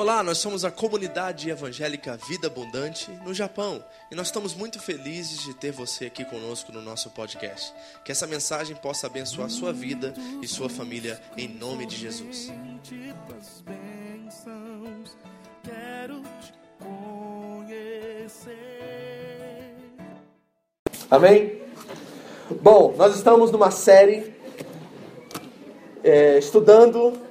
[0.00, 5.42] Olá, nós somos a comunidade evangélica Vida Abundante no Japão e nós estamos muito felizes
[5.42, 7.74] de ter você aqui conosco no nosso podcast.
[8.02, 12.50] Que essa mensagem possa abençoar sua vida e sua família em nome de Jesus.
[21.10, 21.60] Amém?
[22.62, 24.34] Bom, nós estamos numa série
[26.02, 27.28] é, estudando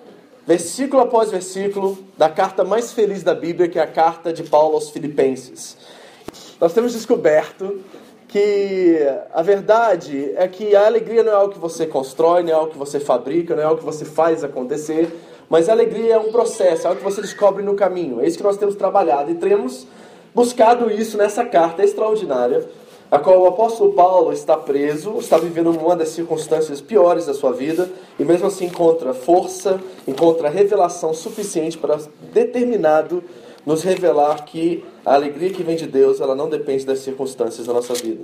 [0.49, 4.73] versículo após versículo da carta mais feliz da Bíblia, que é a carta de Paulo
[4.73, 5.77] aos Filipenses.
[6.59, 7.81] Nós temos descoberto
[8.27, 8.97] que
[9.31, 12.71] a verdade é que a alegria não é algo que você constrói, não é algo
[12.71, 15.15] que você fabrica, não é algo que você faz acontecer,
[15.47, 18.19] mas a alegria é um processo, é algo que você descobre no caminho.
[18.19, 19.85] É isso que nós temos trabalhado e temos
[20.33, 22.67] buscado isso nessa carta extraordinária
[23.11, 27.51] a qual o apóstolo Paulo está preso, está vivendo uma das circunstâncias piores da sua
[27.51, 31.97] vida, e mesmo assim encontra força, encontra revelação suficiente para
[32.31, 33.23] determinado
[33.65, 37.73] nos revelar que a alegria que vem de Deus, ela não depende das circunstâncias da
[37.73, 38.23] nossa vida.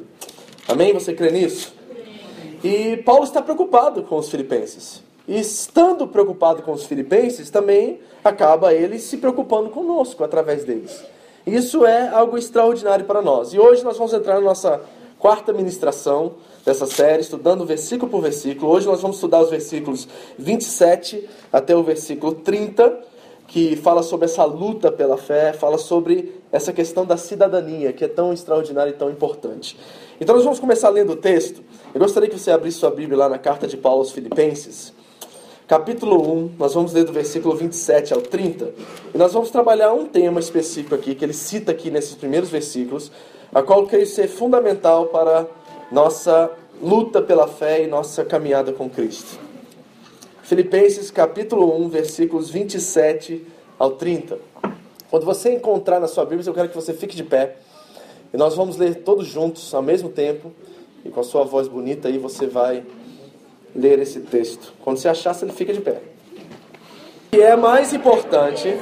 [0.67, 0.93] Amém?
[0.93, 1.73] Você crê nisso?
[2.63, 5.03] E Paulo está preocupado com os filipenses.
[5.27, 11.03] E estando preocupado com os filipenses, também acaba ele se preocupando conosco através deles.
[11.45, 13.53] Isso é algo extraordinário para nós.
[13.53, 14.81] E hoje nós vamos entrar na nossa
[15.19, 16.33] quarta ministração
[16.65, 18.71] dessa série, estudando versículo por versículo.
[18.71, 20.07] Hoje nós vamos estudar os versículos
[20.39, 22.99] 27 até o versículo 30,
[23.47, 28.07] que fala sobre essa luta pela fé, fala sobre essa questão da cidadania, que é
[28.07, 29.77] tão extraordinária e tão importante.
[30.19, 31.61] Então nós vamos começar lendo o texto.
[31.93, 34.91] Eu gostaria que você abrisse sua Bíblia lá na carta de Paulo aos Filipenses
[35.67, 38.71] capítulo 1, nós vamos ler do versículo 27 ao 30,
[39.13, 43.11] e nós vamos trabalhar um tema específico aqui, que ele cita aqui nesses primeiros versículos,
[43.51, 45.47] a qual eu creio ser fundamental para
[45.91, 49.39] nossa luta pela fé e nossa caminhada com Cristo.
[50.43, 53.43] Filipenses capítulo 1, versículos 27
[53.79, 54.37] ao 30.
[55.09, 57.55] Quando você encontrar na sua Bíblia, eu quero que você fique de pé,
[58.31, 60.51] e nós vamos ler todos juntos ao mesmo tempo,
[61.03, 62.83] e com a sua voz bonita aí você vai
[63.75, 64.73] ler esse texto.
[64.81, 66.01] Quando você achar, você fica de pé.
[67.31, 68.75] Que é mais importante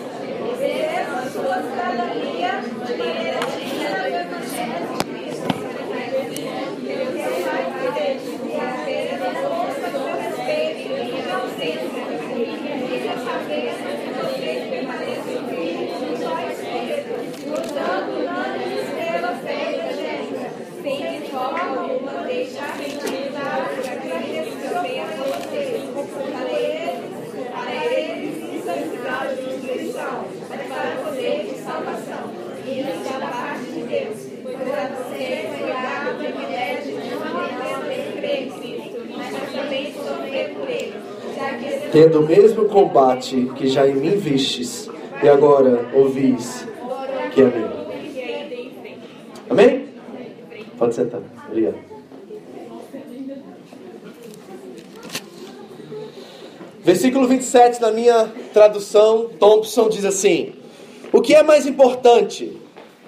[41.93, 44.89] tendo o mesmo combate que já em mim vistes,
[45.21, 46.67] e agora ouvis
[47.31, 47.69] que é meu.
[49.47, 49.85] Amém?
[50.75, 51.21] Pode sentar.
[51.47, 51.75] Obrigado.
[56.83, 60.53] Versículo 27 na minha tradução, Thompson diz assim:
[61.11, 62.57] O que é mais importante?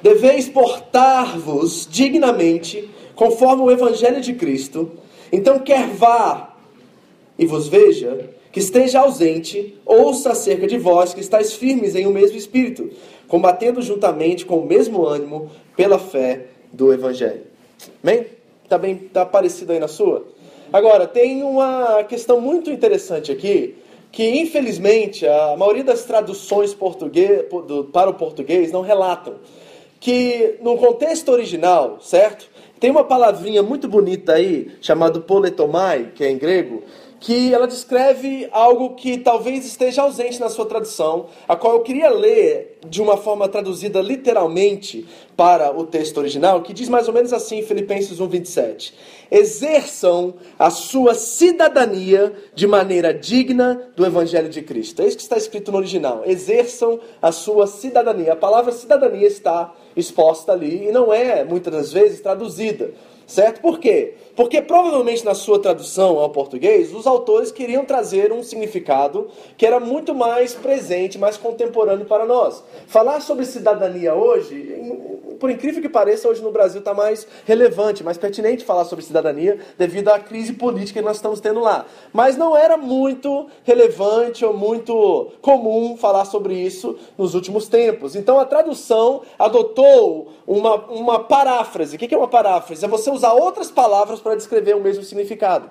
[0.04, 4.92] Deveis portar-vos dignamente, conforme o Evangelho de Cristo.
[5.32, 6.54] Então, quer vá
[7.38, 12.10] e vos veja, que esteja ausente, ouça acerca de vós que estáis firmes em o
[12.10, 12.90] um mesmo espírito,
[13.28, 17.42] combatendo juntamente com o mesmo ânimo pela fé do Evangelho.
[18.02, 18.28] Amém?
[18.64, 20.26] Está bem, tá parecido aí na sua?
[20.72, 23.76] Agora, tem uma questão muito interessante aqui,
[24.10, 27.44] que infelizmente a maioria das traduções português,
[27.92, 29.34] para o português não relatam.
[30.00, 32.50] Que no contexto original, certo?
[32.80, 36.84] Tem uma palavrinha muito bonita aí, chamada poletomai, que é em grego,
[37.20, 42.10] que ela descreve algo que talvez esteja ausente na sua tradução, a qual eu queria
[42.10, 47.34] ler de uma forma traduzida literalmente para o texto original, que diz mais ou menos
[47.34, 48.94] assim, Filipenses 1:27.
[49.32, 55.02] Exerçam a sua cidadania de maneira digna do evangelho de Cristo.
[55.02, 56.24] É isso que está escrito no original.
[56.26, 58.34] Exerçam a sua cidadania.
[58.34, 62.94] A palavra cidadania está exposta ali e não é muitas das vezes traduzida.
[63.26, 63.60] Certo?
[63.60, 64.14] Por quê?
[64.36, 69.80] Porque provavelmente na sua tradução ao português, os autores queriam trazer um significado que era
[69.80, 72.62] muito mais presente, mais contemporâneo para nós.
[72.88, 74.76] Falar sobre cidadania hoje,
[75.40, 79.60] por incrível que pareça, hoje no Brasil está mais relevante, mais pertinente falar sobre cidadania
[79.78, 81.86] devido à crise política que nós estamos tendo lá.
[82.12, 88.16] Mas não era muito relevante ou muito comum falar sobre isso nos últimos tempos.
[88.16, 91.96] Então a tradução adotou uma, uma paráfrase.
[91.96, 92.86] O que é uma paráfrase?
[92.86, 95.70] É você usar outras palavras para descrever o mesmo significado.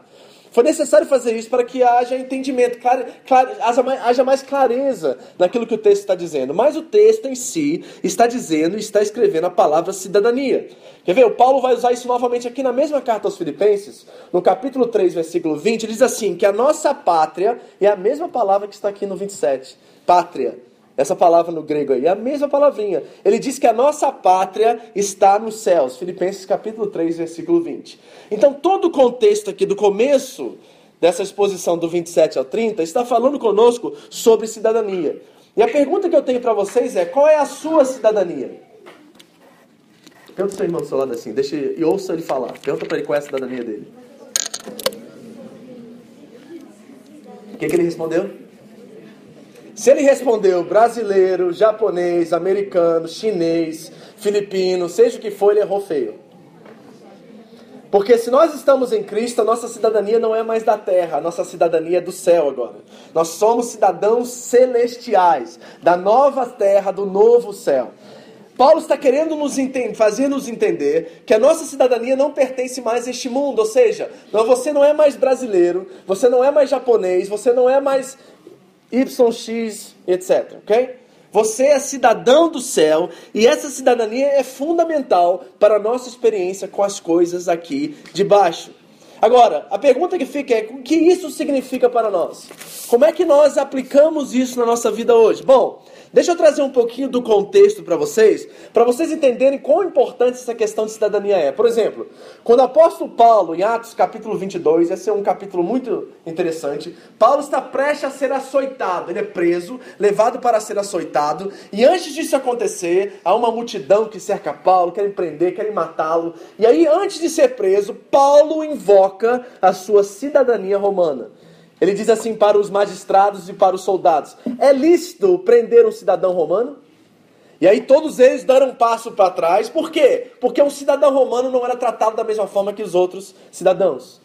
[0.55, 5.19] Foi necessário fazer isso para que haja entendimento, clare, clare, haja, mais, haja mais clareza
[5.37, 6.55] naquilo que o texto está dizendo.
[6.55, 10.69] Mas o texto em si está dizendo, está escrevendo a palavra cidadania.
[11.05, 11.26] Quer ver?
[11.26, 15.15] O Paulo vai usar isso novamente aqui na mesma carta aos Filipenses, no capítulo 3,
[15.15, 18.91] versículo 20, ele diz assim: que a nossa pátria é a mesma palavra que está
[18.91, 19.76] aqui no 27.
[20.06, 20.56] Pátria.
[20.96, 23.02] Essa palavra no grego aí é a mesma palavrinha.
[23.25, 25.96] Ele diz que a nossa pátria está nos céus.
[25.96, 27.99] Filipenses capítulo 3, versículo 20.
[28.31, 30.56] Então, todo o contexto aqui do começo
[31.00, 35.20] dessa exposição do 27 ao 30 está falando conosco sobre cidadania.
[35.56, 38.62] E a pergunta que eu tenho para vocês é: qual é a sua cidadania?
[40.35, 42.52] Pergunta o seu irmão do seu lado assim, deixa e ouça ele falar.
[42.58, 43.88] Pergunta para ele qual é a cidadania dele.
[47.52, 48.44] O que, que ele respondeu?
[49.75, 56.15] Se ele respondeu brasileiro, japonês, americano, chinês, filipino, seja o que for, ele errou feio.
[57.91, 61.21] Porque se nós estamos em Cristo, a nossa cidadania não é mais da terra, a
[61.21, 62.76] nossa cidadania é do céu agora.
[63.12, 67.93] Nós somos cidadãos celestiais, da nova terra, do novo céu.
[68.56, 73.06] Paulo está querendo nos entender, fazer nos entender que a nossa cidadania não pertence mais
[73.06, 77.29] a este mundo, ou seja, você não é mais brasileiro, você não é mais japonês,
[77.29, 78.17] você não é mais
[78.93, 80.59] YX, etc.
[80.59, 80.97] Ok?
[81.33, 86.83] Você é cidadão do céu e essa cidadania é fundamental para a nossa experiência com
[86.83, 88.71] as coisas aqui de baixo.
[89.21, 92.49] Agora, a pergunta que fica é: o que isso significa para nós?
[92.87, 95.43] Como é que nós aplicamos isso na nossa vida hoje?
[95.43, 95.83] Bom,
[96.14, 100.55] Deixa eu trazer um pouquinho do contexto para vocês, para vocês entenderem quão importante essa
[100.55, 101.50] questão de cidadania é.
[101.50, 102.06] Por exemplo,
[102.44, 107.40] quando o apóstolo Paulo, em Atos capítulo 22, esse é um capítulo muito interessante, Paulo
[107.40, 112.37] está prestes a ser açoitado, ele é preso, levado para ser açoitado, e antes disso
[112.37, 117.28] acontecer, há uma multidão que cerca Paulo, querem prender, querem matá-lo, e aí antes de
[117.28, 121.32] ser preso, Paulo invoca a sua cidadania romana.
[121.85, 126.33] Ele diz assim para os magistrados e para os soldados: É lícito prender um cidadão
[126.33, 126.79] romano?
[127.61, 129.69] E aí todos eles deram um passo para trás.
[129.69, 130.31] Por quê?
[130.41, 134.19] Porque um cidadão romano não era tratado da mesma forma que os outros cidadãos.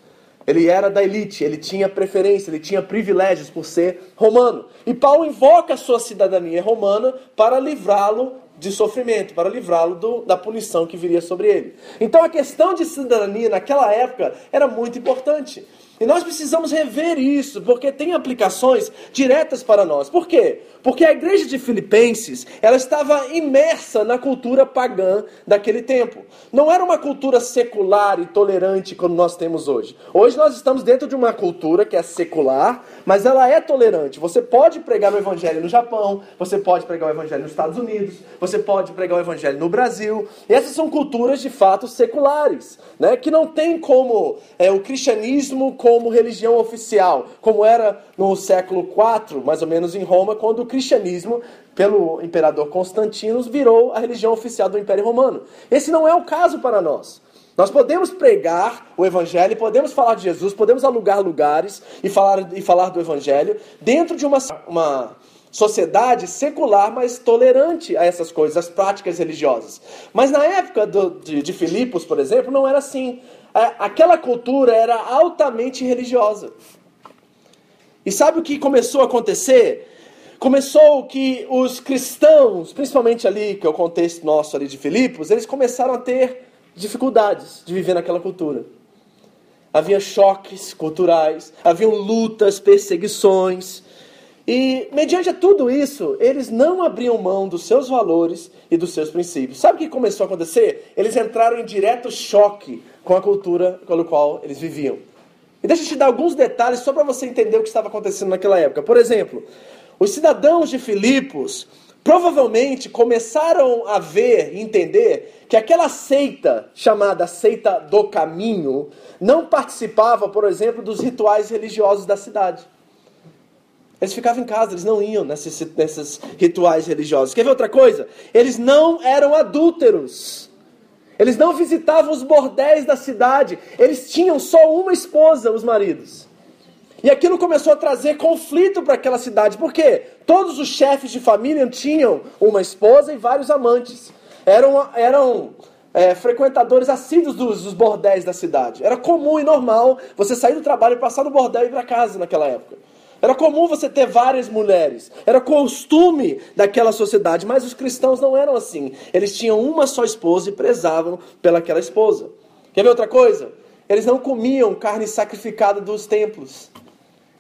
[0.48, 4.66] Ele era da elite, ele tinha preferência, ele tinha privilégios por ser romano.
[4.86, 10.88] E Paulo invoca a sua cidadania romana para livrá-lo de sofrimento, para livrá-lo da punição
[10.88, 11.76] que viria sobre ele.
[12.00, 15.68] Então a questão de cidadania naquela época era muito importante.
[16.00, 20.10] E nós precisamos rever isso, porque tem aplicações diretas para nós.
[20.10, 20.62] Por quê?
[20.81, 26.24] Porque a igreja de Filipenses, ela estava imersa na cultura pagã daquele tempo.
[26.54, 29.96] Não era uma cultura secular e tolerante como nós temos hoje.
[30.13, 34.19] Hoje nós estamos dentro de uma cultura que é secular, mas ela é tolerante.
[34.19, 38.16] Você pode pregar o evangelho no Japão, você pode pregar o evangelho nos Estados Unidos,
[38.40, 40.30] você pode pregar o evangelho no Brasil.
[40.48, 43.18] E essas são culturas de fato seculares, né?
[43.18, 45.74] que não tem como é, o cristianismo
[46.09, 51.41] religião oficial, como era no século IV, mais ou menos em Roma, quando o cristianismo,
[51.74, 55.41] pelo imperador Constantino, virou a religião oficial do Império Romano.
[55.71, 57.21] Esse não é o caso para nós.
[57.57, 62.62] Nós podemos pregar o Evangelho, podemos falar de Jesus, podemos alugar lugares e falar, e
[62.62, 64.38] falar do Evangelho dentro de uma,
[64.68, 65.18] uma
[65.51, 69.81] sociedade secular, mas tolerante a essas coisas, as práticas religiosas.
[70.13, 73.21] Mas na época do, de, de Filipos, por exemplo, não era assim.
[73.54, 76.54] É, aquela cultura era altamente religiosa.
[78.06, 79.88] E sabe o que começou a acontecer?
[80.40, 85.46] Começou que os cristãos, principalmente ali, que é o contexto nosso ali de Filipos, eles
[85.46, 88.65] começaram a ter dificuldades de viver naquela cultura.
[89.74, 93.84] Havia choques culturais, haviam lutas, perseguições.
[94.48, 99.60] E, mediante tudo isso, eles não abriam mão dos seus valores e dos seus princípios.
[99.60, 100.91] Sabe o que começou a acontecer?
[100.96, 104.98] Eles entraram em direto choque com a cultura pelo qual eles viviam.
[105.62, 108.29] E deixa eu te dar alguns detalhes só para você entender o que estava acontecendo
[108.29, 108.82] naquela época.
[108.82, 109.44] Por exemplo,
[110.00, 111.68] os cidadãos de Filipos
[112.03, 118.89] provavelmente começaram a ver e entender que aquela seita chamada seita do caminho
[119.20, 122.65] não participava, por exemplo, dos rituais religiosos da cidade.
[124.01, 127.34] Eles ficavam em casa, eles não iam nesses, nesses rituais religiosos.
[127.34, 128.08] Quer ver outra coisa?
[128.34, 130.49] Eles não eram adúlteros.
[131.20, 133.60] Eles não visitavam os bordéis da cidade.
[133.78, 136.30] Eles tinham só uma esposa, os maridos.
[137.04, 139.58] E aquilo começou a trazer conflito para aquela cidade.
[139.58, 140.04] Por quê?
[140.26, 144.14] Todos os chefes de família tinham uma esposa e vários amantes.
[144.46, 145.50] Eram, eram
[145.94, 148.84] é, frequentadores assíduos dos, dos bordéis da cidade.
[148.84, 151.84] Era comum e normal você sair do trabalho e passar no bordel e ir para
[151.84, 152.78] casa naquela época.
[153.22, 155.12] Era comum você ter várias mulheres.
[155.26, 158.94] Era costume daquela sociedade, mas os cristãos não eram assim.
[159.14, 162.30] Eles tinham uma só esposa e prezavam pelaquela esposa.
[162.74, 163.52] Quer ver outra coisa?
[163.90, 166.70] eles não comiam carne sacrificada dos templos.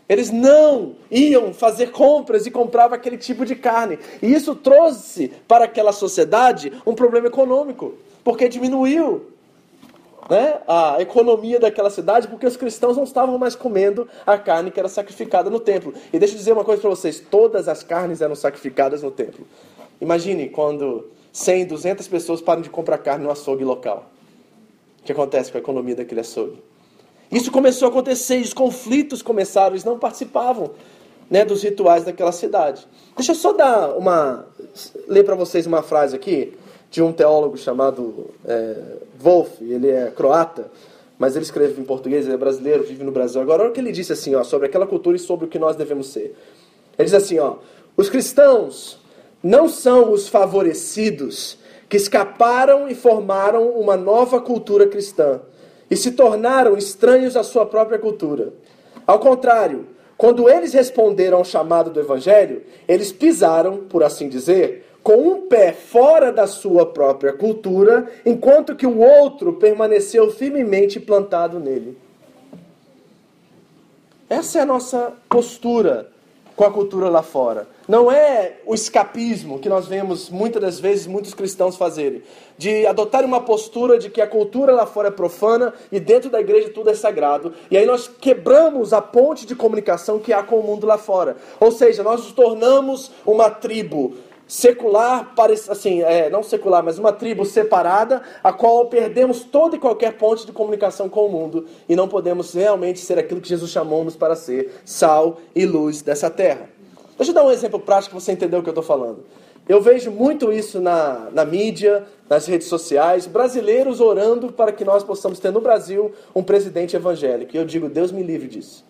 [0.09, 3.99] Eles não iam fazer compras e compravam aquele tipo de carne.
[4.19, 7.93] E isso trouxe para aquela sociedade um problema econômico,
[8.23, 9.27] porque diminuiu
[10.29, 14.79] né, a economia daquela cidade, porque os cristãos não estavam mais comendo a carne que
[14.79, 15.93] era sacrificada no templo.
[16.13, 19.45] E deixa eu dizer uma coisa para vocês: todas as carnes eram sacrificadas no templo.
[19.99, 24.05] Imagine quando 100, 200 pessoas param de comprar carne no açougue local.
[25.01, 26.61] O que acontece com a economia daquele açougue?
[27.31, 30.71] Isso começou a acontecer, os conflitos começaram, eles não participavam
[31.29, 32.87] né, dos rituais daquela cidade.
[33.15, 34.45] Deixa eu só dar uma.
[35.07, 36.53] ler para vocês uma frase aqui
[36.89, 38.75] de um teólogo chamado é,
[39.19, 40.71] Wolf, ele é croata,
[41.17, 43.41] mas ele escreve em português, ele é brasileiro, vive no Brasil.
[43.41, 45.59] Agora, olha o que ele disse assim, ó, sobre aquela cultura e sobre o que
[45.59, 46.35] nós devemos ser.
[46.97, 47.55] Ele diz assim, ó,
[47.95, 48.99] os cristãos
[49.43, 55.41] não são os favorecidos que escaparam e formaram uma nova cultura cristã
[55.89, 58.53] e se tornaram estranhos à sua própria cultura.
[59.07, 65.27] Ao contrário, quando eles responderam ao chamado do Evangelho, eles pisaram, por assim dizer, com
[65.27, 71.97] um pé fora da sua própria cultura, enquanto que o outro permaneceu firmemente plantado nele.
[74.29, 76.11] Essa é a nossa postura
[76.55, 77.67] com a cultura lá fora.
[77.87, 82.21] Não é o escapismo que nós vemos muitas das vezes muitos cristãos fazerem,
[82.55, 86.39] de adotar uma postura de que a cultura lá fora é profana e dentro da
[86.39, 87.55] igreja tudo é sagrado.
[87.71, 91.37] E aí nós quebramos a ponte de comunicação que há com o mundo lá fora.
[91.59, 94.13] Ou seja, nós nos tornamos uma tribo
[94.49, 95.31] secular,
[95.69, 100.43] assim, é, não secular, mas uma tribo separada, a qual perdemos toda e qualquer ponte
[100.43, 104.35] de comunicação com o mundo e não podemos realmente ser aquilo que Jesus chamou-nos para
[104.35, 106.67] ser, sal e luz dessa terra.
[107.15, 109.23] Deixa eu dar um exemplo prático para você entender o que eu estou falando.
[109.67, 115.03] Eu vejo muito isso na, na mídia, nas redes sociais, brasileiros orando para que nós
[115.03, 117.55] possamos ter no Brasil um presidente evangélico.
[117.55, 118.83] E eu digo, Deus me livre disso.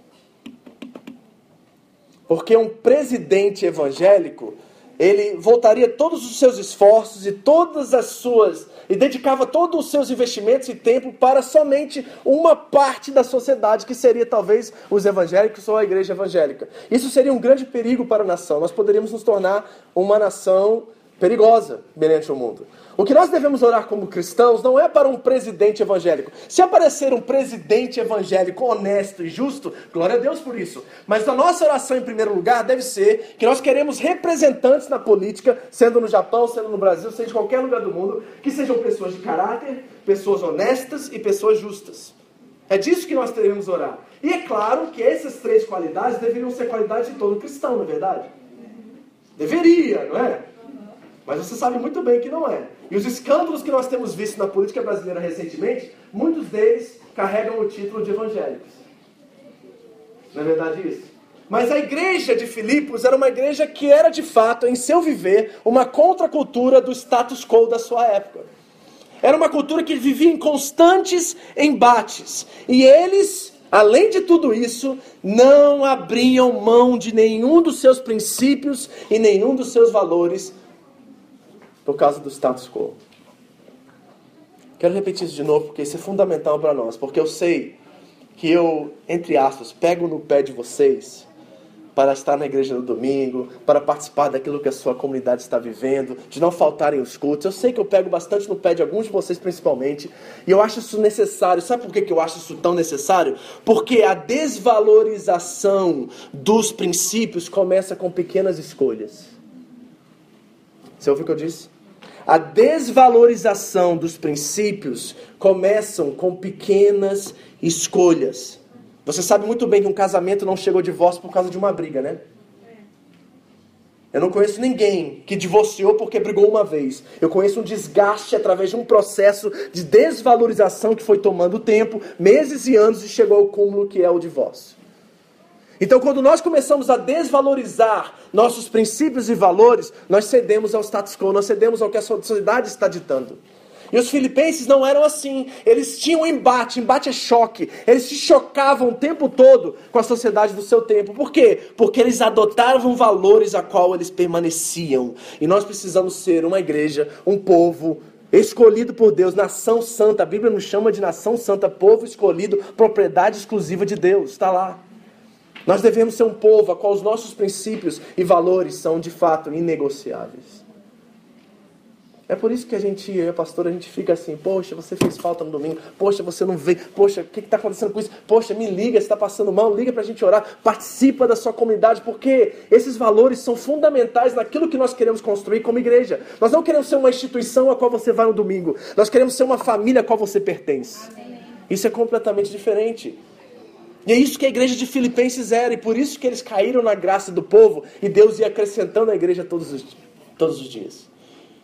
[2.29, 4.53] Porque um presidente evangélico
[4.99, 10.09] ele voltaria todos os seus esforços e todas as suas e dedicava todos os seus
[10.09, 15.77] investimentos e tempo para somente uma parte da sociedade que seria talvez os evangélicos ou
[15.77, 16.67] a igreja evangélica.
[16.91, 18.59] Isso seria um grande perigo para a nação.
[18.59, 20.83] Nós poderíamos nos tornar uma nação
[21.19, 22.65] perigosa perante o mundo.
[22.99, 26.31] O que nós devemos orar como cristãos não é para um presidente evangélico.
[26.49, 30.83] Se aparecer um presidente evangélico honesto e justo, glória a Deus por isso.
[31.07, 35.57] Mas a nossa oração, em primeiro lugar, deve ser que nós queremos representantes na política,
[35.71, 39.13] sendo no Japão, sendo no Brasil, seja em qualquer lugar do mundo, que sejam pessoas
[39.13, 42.13] de caráter, pessoas honestas e pessoas justas.
[42.69, 43.97] É disso que nós devemos orar.
[44.21, 47.87] E é claro que essas três qualidades deveriam ser qualidades de todo cristão, não é
[47.87, 48.27] verdade?
[49.37, 50.48] Deveria, não é?
[51.29, 52.63] Mas você sabe muito bem que não é.
[52.89, 57.67] E os escândalos que nós temos visto na política brasileira recentemente, muitos deles carregam o
[57.67, 58.71] título de evangélicos.
[60.33, 61.03] Não é verdade isso?
[61.47, 65.51] Mas a igreja de Filipos era uma igreja que era de fato, em seu viver,
[65.63, 68.45] uma contracultura do status quo da sua época.
[69.21, 72.47] Era uma cultura que vivia em constantes embates.
[72.67, 79.19] E eles, além de tudo isso, não abriam mão de nenhum dos seus princípios e
[79.19, 80.57] nenhum dos seus valores
[81.89, 82.93] por causa do status quo.
[84.77, 87.79] Quero repetir isso de novo porque isso é fundamental para nós, porque eu sei
[88.37, 91.27] que eu, entre aspas, pego no pé de vocês
[91.95, 96.15] para estar na igreja no domingo, para participar daquilo que a sua comunidade está vivendo,
[96.29, 97.45] de não faltarem os cultos.
[97.45, 100.11] Eu sei que eu pego bastante no pé de alguns de vocês, principalmente,
[100.45, 101.59] e eu acho isso necessário.
[101.59, 103.35] Sabe por que eu acho isso tão necessário?
[103.65, 109.39] Porque a desvalorização dos princípios começa com pequenas escolhas.
[110.99, 111.69] Você ouviu o que eu disse?
[112.29, 118.59] A desvalorização dos princípios começam com pequenas escolhas.
[119.03, 121.73] Você sabe muito bem que um casamento não chegou ao divórcio por causa de uma
[121.73, 122.19] briga, né?
[124.13, 127.03] Eu não conheço ninguém que divorciou porque brigou uma vez.
[127.19, 132.67] Eu conheço um desgaste através de um processo de desvalorização que foi tomando tempo, meses
[132.67, 134.78] e anos, e chegou ao cúmulo que é o divórcio.
[135.81, 141.31] Então, quando nós começamos a desvalorizar nossos princípios e valores, nós cedemos ao status quo,
[141.31, 143.37] nós cedemos ao que a sociedade está ditando.
[143.91, 145.47] E os filipenses não eram assim.
[145.65, 147.69] Eles tinham embate, embate é choque.
[147.87, 151.13] Eles se chocavam o tempo todo com a sociedade do seu tempo.
[151.13, 151.59] Por quê?
[151.75, 155.15] Porque eles adotavam valores a qual eles permaneciam.
[155.41, 160.21] E nós precisamos ser uma igreja, um povo escolhido por Deus, nação santa.
[160.21, 164.31] A Bíblia nos chama de nação santa, povo escolhido, propriedade exclusiva de Deus.
[164.31, 164.88] Está lá.
[165.65, 169.53] Nós devemos ser um povo a qual os nossos princípios e valores são de fato
[169.53, 170.69] inegociáveis.
[172.29, 174.75] É por isso que a gente, eu e a pastora, a gente fica assim, poxa,
[174.75, 177.99] você fez falta no domingo, poxa, você não veio, poxa, o que está acontecendo com
[177.99, 178.11] isso?
[178.27, 181.51] Poxa, me liga, se está passando mal, liga para a gente orar, participa da sua
[181.51, 186.21] comunidade, porque esses valores são fundamentais naquilo que nós queremos construir como igreja.
[186.39, 189.41] Nós não queremos ser uma instituição a qual você vai no domingo, nós queremos ser
[189.41, 191.09] uma família a qual você pertence.
[191.67, 193.17] Isso é completamente diferente.
[194.07, 196.81] E é isso que a igreja de Filipenses era, e por isso que eles caíram
[196.81, 199.85] na graça do povo, e Deus ia acrescentando a igreja todos os,
[200.37, 201.09] todos os dias.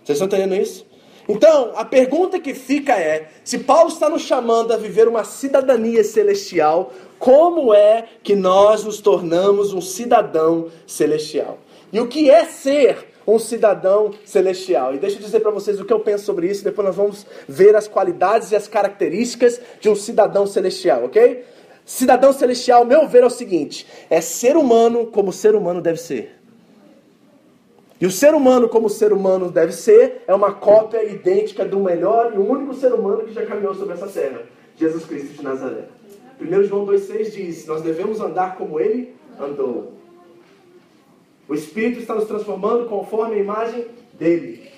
[0.03, 0.85] Vocês estão entendendo isso?
[1.27, 6.03] Então, a pergunta que fica é: se Paulo está nos chamando a viver uma cidadania
[6.03, 11.57] celestial, como é que nós nos tornamos um cidadão celestial?
[11.91, 14.93] E o que é ser um cidadão celestial?
[14.93, 17.25] E deixa eu dizer para vocês o que eu penso sobre isso, depois nós vamos
[17.47, 21.43] ver as qualidades e as características de um cidadão celestial, ok?
[21.85, 26.35] Cidadão celestial, meu ver, é o seguinte: é ser humano como ser humano deve ser.
[28.01, 32.33] E o ser humano, como ser humano deve ser, é uma cópia idêntica do melhor
[32.33, 34.41] e único ser humano que já caminhou sobre essa terra,
[34.77, 35.85] Jesus Cristo de Nazaré.
[36.41, 39.93] 1 João 2,6 diz: Nós devemos andar como ele andou.
[41.47, 44.71] O Espírito está nos transformando conforme a imagem dele.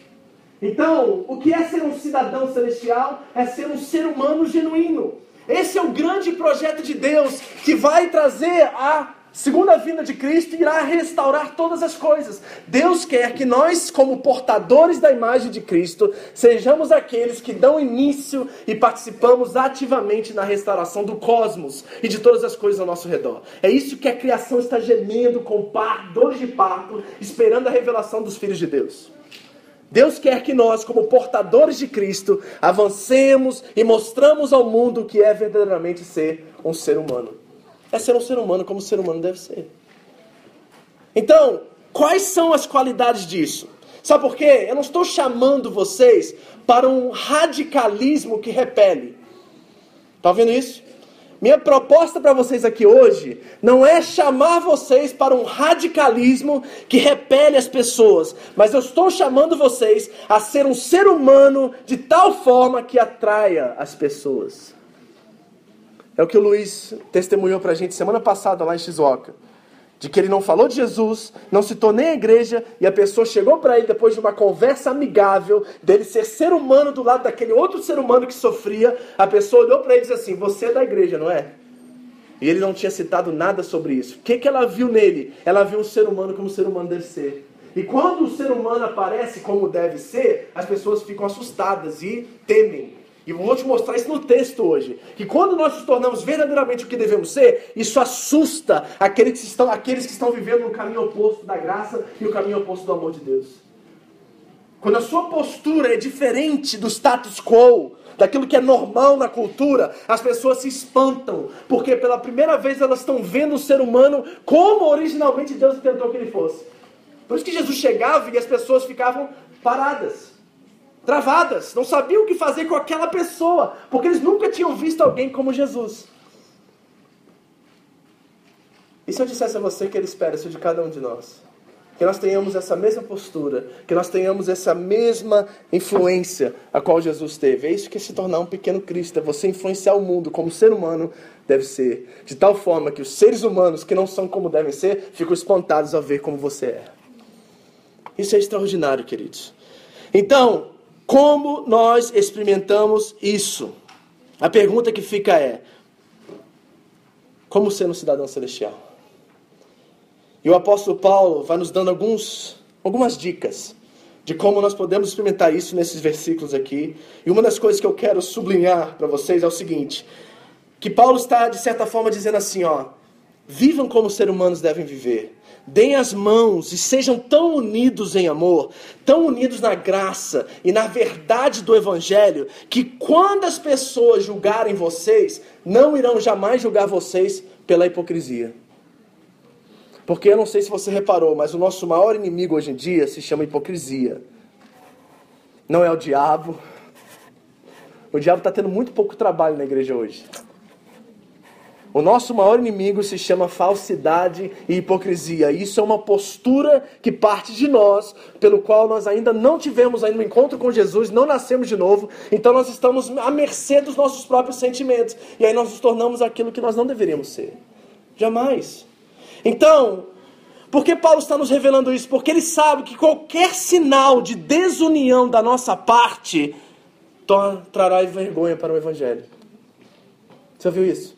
[0.61, 3.23] Então, o que é ser um cidadão celestial?
[3.33, 5.15] É ser um ser humano genuíno.
[5.47, 10.55] Esse é o grande projeto de Deus que vai trazer a segunda vinda de Cristo
[10.55, 12.41] irá restaurar todas as coisas.
[12.65, 18.49] Deus quer que nós, como portadores da imagem de Cristo, sejamos aqueles que dão início
[18.65, 23.43] e participamos ativamente na restauração do cosmos e de todas as coisas ao nosso redor.
[23.61, 28.37] É isso que a criação está gemendo com par, de parto, esperando a revelação dos
[28.37, 29.16] filhos de Deus.
[29.89, 35.21] Deus quer que nós, como portadores de Cristo, avancemos e mostramos ao mundo o que
[35.21, 37.47] é verdadeiramente ser um ser humano
[37.91, 39.69] é ser um ser humano como um ser humano deve ser.
[41.15, 43.69] Então, quais são as qualidades disso?
[44.03, 44.65] Sabe por quê?
[44.67, 46.33] Eu não estou chamando vocês
[46.65, 49.17] para um radicalismo que repele.
[50.17, 50.83] Está vendo isso?
[51.39, 57.57] Minha proposta para vocês aqui hoje não é chamar vocês para um radicalismo que repele
[57.57, 62.81] as pessoas, mas eu estou chamando vocês a ser um ser humano de tal forma
[62.81, 64.73] que atraia as pessoas.
[66.17, 69.35] É o que o Luiz testemunhou para a gente semana passada lá em Shizuoka.
[69.99, 73.25] De que ele não falou de Jesus, não citou nem a igreja, e a pessoa
[73.25, 77.51] chegou para ele depois de uma conversa amigável, dele ser ser humano do lado daquele
[77.51, 78.95] outro ser humano que sofria.
[79.17, 81.47] A pessoa olhou para ele e disse assim: Você é da igreja, não é?
[82.39, 84.17] E ele não tinha citado nada sobre isso.
[84.17, 85.33] O que, que ela viu nele?
[85.43, 87.47] Ela viu um ser humano como um ser humano deve ser.
[87.75, 92.96] E quando o ser humano aparece como deve ser, as pessoas ficam assustadas e temem.
[93.27, 94.97] E vou te mostrar isso no texto hoje.
[95.17, 99.69] Que quando nós nos tornamos verdadeiramente o que devemos ser, isso assusta aqueles que estão,
[99.69, 103.11] aqueles que estão vivendo no caminho oposto da graça e o caminho oposto do amor
[103.11, 103.47] de Deus.
[104.79, 109.93] Quando a sua postura é diferente do status quo, daquilo que é normal na cultura,
[110.07, 114.85] as pessoas se espantam, porque pela primeira vez elas estão vendo o ser humano como
[114.85, 116.63] originalmente Deus tentou que ele fosse.
[117.27, 119.27] Por isso que Jesus chegava e as pessoas ficavam
[119.61, 120.36] paradas
[121.07, 125.29] travadas, não sabiam o que fazer com aquela pessoa, porque eles nunca tinham visto alguém
[125.29, 126.05] como Jesus.
[129.07, 131.41] E se eu dissesse a você que ele espera isso de cada um de nós?
[131.97, 137.37] Que nós tenhamos essa mesma postura, que nós tenhamos essa mesma influência a qual Jesus
[137.37, 137.69] teve.
[137.69, 140.51] É isso que é se tornar um pequeno Cristo, é você influenciar o mundo como
[140.51, 141.13] ser humano
[141.47, 145.09] deve ser, de tal forma que os seres humanos que não são como devem ser,
[145.13, 146.83] ficam espantados ao ver como você é.
[148.17, 149.53] Isso é extraordinário, queridos.
[150.13, 150.75] Então,
[151.07, 153.73] como nós experimentamos isso?
[154.39, 155.61] A pergunta que fica é:
[157.47, 158.77] como ser um cidadão celestial?
[160.43, 163.75] E o apóstolo Paulo vai nos dando alguns, algumas dicas
[164.25, 166.97] de como nós podemos experimentar isso nesses versículos aqui.
[167.25, 170.05] E uma das coisas que eu quero sublinhar para vocês é o seguinte:
[170.81, 172.87] que Paulo está, de certa forma, dizendo assim: ó,
[173.47, 178.71] vivam como seres humanos devem viver deem as mãos e sejam tão unidos em amor,
[179.05, 185.41] tão unidos na graça e na verdade do Evangelho, que quando as pessoas julgarem vocês,
[185.65, 188.55] não irão jamais julgar vocês pela hipocrisia.
[190.05, 193.05] Porque eu não sei se você reparou, mas o nosso maior inimigo hoje em dia
[193.07, 194.21] se chama hipocrisia.
[195.67, 196.57] Não é o diabo.
[198.13, 200.23] O diabo está tendo muito pouco trabalho na igreja hoje.
[201.97, 205.51] O nosso maior inimigo se chama falsidade e hipocrisia.
[205.51, 210.19] Isso é uma postura que parte de nós, pelo qual nós ainda não tivemos ainda
[210.19, 214.25] um encontro com Jesus, não nascemos de novo, então nós estamos à mercê dos nossos
[214.25, 215.17] próprios sentimentos.
[215.39, 217.57] E aí nós nos tornamos aquilo que nós não deveríamos ser.
[218.15, 218.85] Jamais.
[219.43, 220.05] Então,
[220.69, 222.07] Por que Paulo está nos revelando isso?
[222.09, 226.53] Porque ele sabe que qualquer sinal de desunião da nossa parte
[227.71, 229.23] trará vergonha para o Evangelho.
[230.59, 231.16] Você ouviu isso?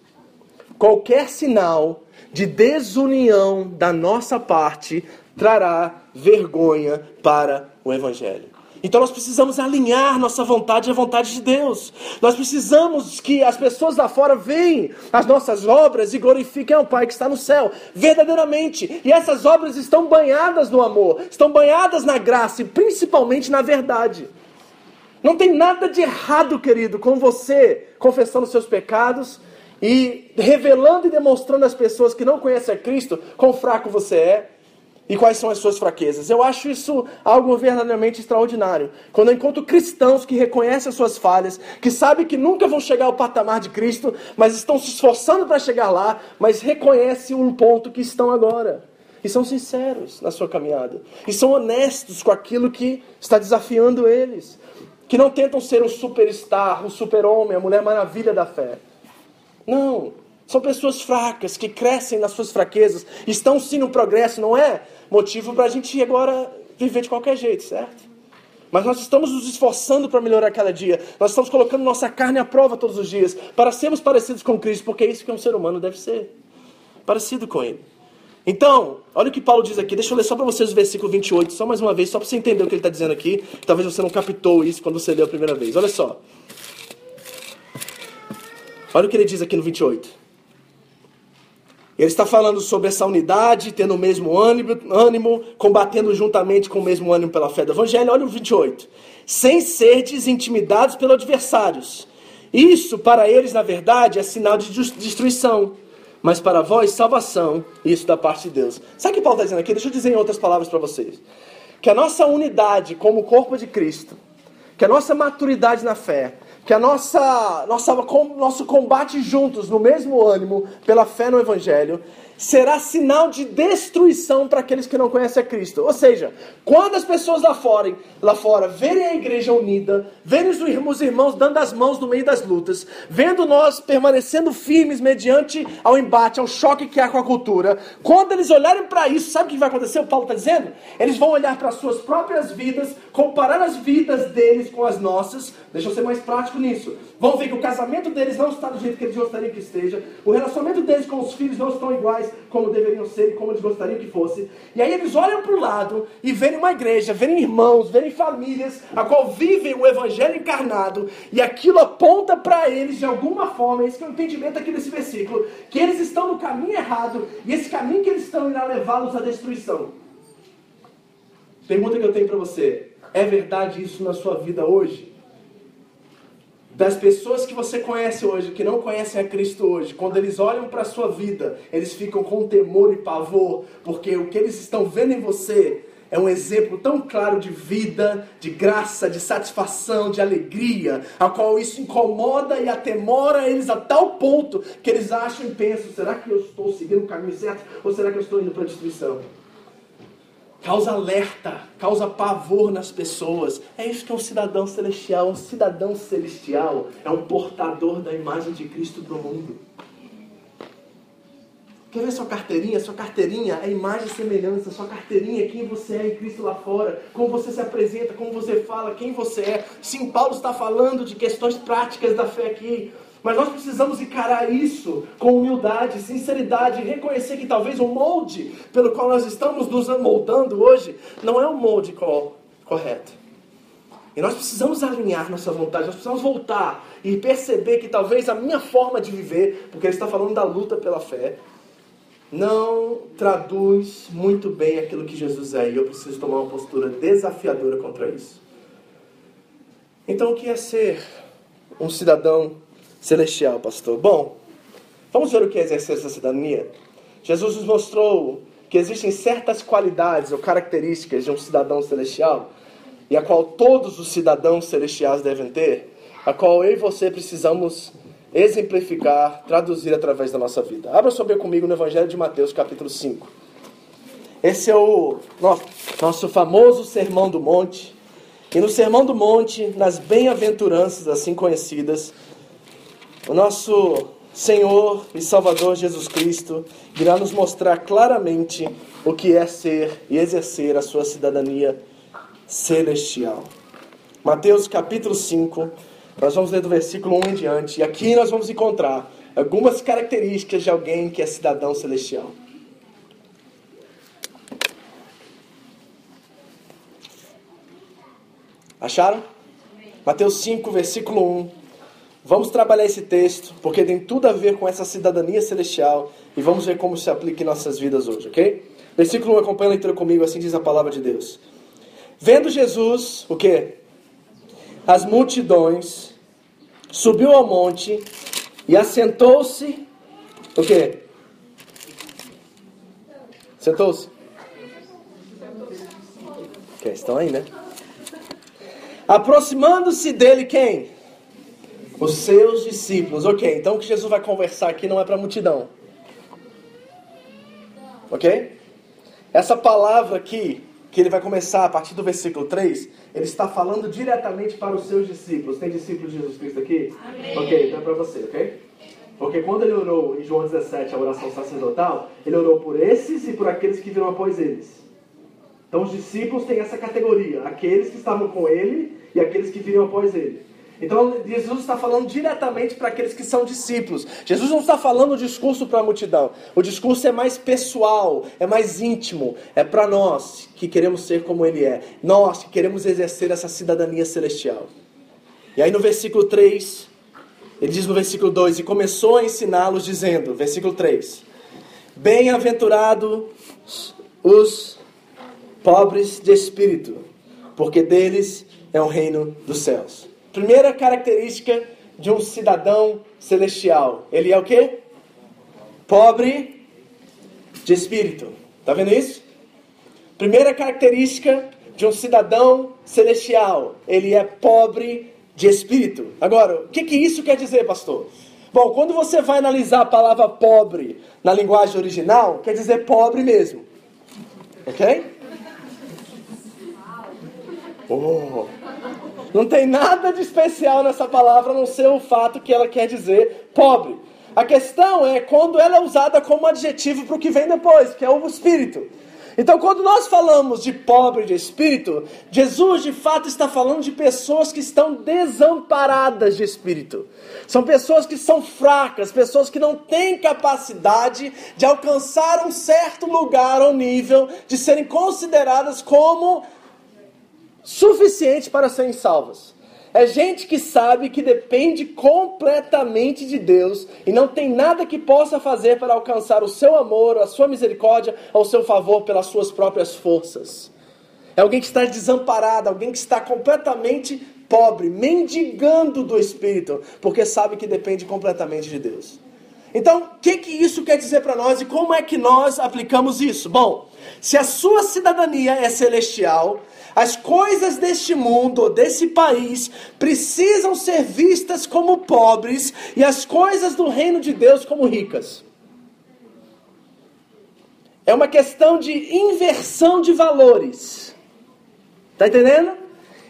[0.80, 5.04] Qualquer sinal de desunião da nossa parte
[5.38, 8.46] trará vergonha para o Evangelho.
[8.82, 11.92] Então nós precisamos alinhar nossa vontade à vontade de Deus.
[12.22, 17.06] Nós precisamos que as pessoas lá fora vejam as nossas obras e glorifiquem ao Pai
[17.06, 19.02] que está no céu, verdadeiramente.
[19.04, 24.30] E essas obras estão banhadas no amor, estão banhadas na graça e principalmente na verdade.
[25.22, 29.42] Não tem nada de errado, querido, com você confessando seus pecados
[29.82, 34.50] e revelando e demonstrando às pessoas que não conhecem a Cristo quão fraco você é
[35.10, 36.30] e quais são as suas fraquezas.
[36.30, 38.92] Eu acho isso algo verdadeiramente extraordinário.
[39.12, 43.06] Quando eu encontro cristãos que reconhecem as suas falhas, que sabem que nunca vão chegar
[43.06, 47.92] ao patamar de Cristo, mas estão se esforçando para chegar lá, mas reconhecem o ponto
[47.92, 48.88] que estão agora.
[49.24, 51.02] E são sinceros na sua caminhada.
[51.28, 54.60] E são honestos com aquilo que está desafiando eles.
[55.08, 58.78] Que não tentam ser o superstar, o super-homem, a mulher maravilha da fé.
[59.70, 60.14] Não.
[60.48, 65.54] São pessoas fracas, que crescem nas suas fraquezas, estão sim no progresso, não é motivo
[65.54, 68.10] para a gente agora viver de qualquer jeito, certo?
[68.72, 71.00] Mas nós estamos nos esforçando para melhorar cada dia.
[71.20, 74.86] Nós estamos colocando nossa carne à prova todos os dias para sermos parecidos com Cristo,
[74.86, 76.36] porque é isso que um ser humano deve ser
[77.06, 77.80] parecido com Ele.
[78.46, 79.96] Então, olha o que Paulo diz aqui.
[79.96, 82.28] Deixa eu ler só para vocês o versículo 28, só mais uma vez, só para
[82.28, 83.44] você entender o que ele está dizendo aqui.
[83.66, 85.76] Talvez você não captou isso quando você leu a primeira vez.
[85.76, 86.20] Olha só.
[88.94, 90.10] Olha o que ele diz aqui no 28.
[91.98, 96.84] Ele está falando sobre essa unidade, tendo o mesmo ânimo, ânimo, combatendo juntamente com o
[96.84, 98.10] mesmo ânimo pela fé do Evangelho.
[98.10, 98.88] Olha o 28.
[99.26, 102.08] Sem serdes intimidados pelos adversários.
[102.54, 105.74] Isso, para eles, na verdade, é sinal de destruição.
[106.22, 108.82] Mas para vós, salvação, isso da parte de Deus.
[108.98, 109.74] Sabe o que Paulo está dizendo aqui?
[109.74, 111.22] Deixa eu dizer em outras palavras para vocês.
[111.82, 114.18] Que a nossa unidade como corpo de Cristo,
[114.78, 116.36] que a nossa maturidade na fé,
[116.70, 122.00] que a nossa, nossa, nosso combate juntos, no mesmo ânimo, pela fé no Evangelho,
[122.40, 125.84] será sinal de destruição para aqueles que não conhecem a Cristo.
[125.84, 131.02] Ou seja, quando as pessoas lá fora, lá fora verem a igreja unida, verem os
[131.02, 136.40] irmãos dando as mãos no meio das lutas, vendo nós permanecendo firmes mediante ao embate,
[136.40, 139.58] ao choque que há com a cultura, quando eles olharem para isso, sabe o que
[139.58, 140.00] vai acontecer?
[140.00, 140.72] O Paulo está dizendo?
[140.98, 145.54] Eles vão olhar para as suas próprias vidas, comparar as vidas deles com as nossas.
[145.74, 146.96] Deixa eu ser mais prático nisso.
[147.20, 150.02] Vão ver que o casamento deles não está do jeito que eles gostariam que esteja,
[150.24, 153.62] o relacionamento deles com os filhos não estão iguais como deveriam ser e como eles
[153.62, 154.50] gostariam que fosse.
[154.76, 158.84] E aí eles olham para o lado e veem uma igreja, veem irmãos, veem famílias,
[158.96, 164.04] a qual vivem o evangelho encarnado, e aquilo aponta para eles de alguma forma, esse
[164.04, 168.04] é o entendimento aqui desse versículo, que eles estão no caminho errado, e esse caminho
[168.04, 169.90] que eles estão irá levá-los à destruição.
[171.68, 175.09] Pergunta que eu tenho para você: é verdade isso na sua vida hoje?
[176.80, 180.70] Das pessoas que você conhece hoje, que não conhecem a Cristo hoje, quando eles olham
[180.70, 184.86] para a sua vida, eles ficam com temor e pavor, porque o que eles estão
[184.86, 190.22] vendo em você é um exemplo tão claro de vida, de graça, de satisfação, de
[190.22, 195.52] alegria, a qual isso incomoda e atemora eles a tal ponto que eles acham e
[195.52, 198.52] pensam: será que eu estou seguindo o caminho certo ou será que eu estou indo
[198.52, 199.20] para a destruição?
[200.62, 203.62] Causa alerta, causa pavor nas pessoas.
[203.78, 205.30] É isso que é um cidadão celestial.
[205.30, 209.70] Um cidadão celestial é um portador da imagem de Cristo para o mundo.
[211.92, 212.80] Quer ver sua carteirinha?
[212.80, 214.70] Sua carteirinha é imagem e semelhança.
[214.70, 217.02] Sua carteirinha é quem você é em Cristo lá fora.
[217.14, 219.66] Como você se apresenta, como você fala, quem você é.
[219.82, 222.94] Sim, Paulo está falando de questões práticas da fé aqui.
[223.22, 229.10] Mas nós precisamos encarar isso com humildade, sinceridade, reconhecer que talvez o molde pelo qual
[229.10, 231.94] nós estamos nos moldando hoje não é o molde
[232.66, 233.12] correto.
[234.16, 238.60] E nós precisamos alinhar nossa vontade, nós precisamos voltar e perceber que talvez a minha
[238.60, 241.38] forma de viver, porque ele está falando da luta pela fé,
[242.32, 245.70] não traduz muito bem aquilo que Jesus é.
[245.70, 248.42] E eu preciso tomar uma postura desafiadora contra isso.
[250.08, 251.02] Então, o que é ser
[251.80, 252.54] um cidadão
[253.00, 253.98] celestial, pastor.
[253.98, 254.36] Bom,
[255.12, 256.70] vamos ver o que é exercer essa cidadania?
[257.24, 262.52] Jesus nos mostrou que existem certas qualidades ou características de um cidadão celestial
[263.10, 267.92] e a qual todos os cidadãos celestiais devem ter, a qual eu e você precisamos
[268.34, 270.92] exemplificar, traduzir através da nossa vida.
[270.92, 273.28] Abra sua Bíblia comigo no Evangelho de Mateus, capítulo 5.
[274.44, 275.64] Esse é o nosso,
[276.00, 277.96] nosso famoso Sermão do Monte.
[278.54, 282.14] E no Sermão do Monte, nas bem-aventuranças assim conhecidas,
[283.30, 286.66] o nosso Senhor e Salvador Jesus Cristo
[287.00, 288.68] irá nos mostrar claramente
[289.06, 291.80] o que é ser e exercer a sua cidadania
[292.48, 293.44] celestial.
[294.24, 295.70] Mateus capítulo 5,
[296.20, 300.64] nós vamos ler do versículo 1 em diante, e aqui nós vamos encontrar algumas características
[300.64, 302.32] de alguém que é cidadão celestial.
[308.82, 309.22] Acharam?
[310.04, 311.59] Mateus 5, versículo 1.
[312.30, 316.64] Vamos trabalhar esse texto, porque tem tudo a ver com essa cidadania celestial, e vamos
[316.64, 318.72] ver como se aplica em nossas vidas hoje, ok?
[318.96, 321.40] Versículo 1, acompanha a leitura comigo, assim diz a palavra de Deus.
[322.20, 323.78] Vendo Jesus, o que?
[324.86, 326.14] As multidões,
[326.92, 328.00] subiu ao monte
[328.68, 329.88] e assentou-se,
[330.56, 331.00] o que?
[333.58, 334.08] Sentou-se?
[336.78, 337.44] Ok, estão aí, né?
[339.08, 340.99] Aproximando-se dele quem?
[342.00, 343.26] Os seus discípulos.
[343.26, 345.68] Ok, então o que Jesus vai conversar aqui não é para a multidão.
[348.10, 348.58] Ok?
[349.34, 353.90] Essa palavra aqui, que ele vai começar a partir do versículo 3, ele está falando
[353.90, 355.60] diretamente para os seus discípulos.
[355.60, 356.94] Tem discípulos de Jesus Cristo aqui?
[357.06, 357.38] Amém.
[357.38, 358.62] Ok, então é para você, ok?
[359.20, 363.34] Porque quando ele orou em João 17, a oração sacerdotal, ele orou por esses e
[363.34, 364.80] por aqueles que viram após eles.
[365.68, 369.86] Então os discípulos têm essa categoria, aqueles que estavam com ele e aqueles que viriam
[369.86, 370.49] após ele.
[370.82, 374.08] Então Jesus está falando diretamente para aqueles que são discípulos.
[374.26, 376.32] Jesus não está falando o discurso para a multidão.
[376.56, 379.36] O discurso é mais pessoal, é mais íntimo.
[379.56, 381.82] É para nós que queremos ser como Ele é.
[382.02, 384.68] Nós que queremos exercer essa cidadania celestial.
[385.58, 386.88] E aí no versículo 3,
[387.62, 391.24] ele diz no versículo 2: E começou a ensiná-los, dizendo, versículo 3:
[391.96, 393.24] Bem-aventurados
[394.24, 394.80] os
[395.62, 396.98] pobres de espírito,
[397.56, 400.09] porque deles é o reino dos céus.
[400.32, 401.64] Primeira característica
[401.98, 404.08] de um cidadão celestial.
[404.12, 404.80] Ele é o quê?
[405.88, 406.66] Pobre
[407.66, 408.32] de espírito.
[408.66, 409.24] Tá vendo isso?
[410.18, 413.76] Primeira característica de um cidadão celestial.
[413.88, 416.14] Ele é pobre de espírito.
[416.20, 418.08] Agora, o que, que isso quer dizer, pastor?
[418.52, 423.64] Bom, quando você vai analisar a palavra pobre na linguagem original, quer dizer pobre mesmo.
[424.66, 425.06] Ok?
[427.90, 428.46] Oh.
[429.34, 432.88] Não tem nada de especial nessa palavra a não ser o fato que ela quer
[432.88, 433.98] dizer pobre.
[434.36, 438.06] A questão é quando ela é usada como adjetivo para o que vem depois, que
[438.06, 438.88] é o espírito.
[439.38, 444.52] Então, quando nós falamos de pobre de espírito, Jesus de fato está falando de pessoas
[444.52, 447.08] que estão desamparadas de espírito.
[447.48, 453.62] São pessoas que são fracas, pessoas que não têm capacidade de alcançar um certo lugar
[453.62, 456.44] ou nível de serem consideradas como
[457.64, 459.54] suficiente para serem salvas.
[459.94, 465.40] É gente que sabe que depende completamente de Deus e não tem nada que possa
[465.40, 469.96] fazer para alcançar o seu amor, a sua misericórdia ou seu favor pelas suas próprias
[469.96, 470.72] forças.
[471.36, 474.18] É alguém que está desamparado, alguém que está completamente
[474.48, 479.20] pobre, mendigando do Espírito, porque sabe que depende completamente de Deus.
[479.74, 483.22] Então, o que, que isso quer dizer para nós e como é que nós aplicamos
[483.22, 483.50] isso?
[483.50, 483.88] Bom,
[484.20, 486.62] se a sua cidadania é celestial,
[487.00, 493.88] as coisas deste mundo, desse país, precisam ser vistas como pobres e as coisas do
[493.88, 495.42] reino de Deus como ricas.
[498.06, 501.16] É uma questão de inversão de valores.
[502.12, 502.74] Está entendendo?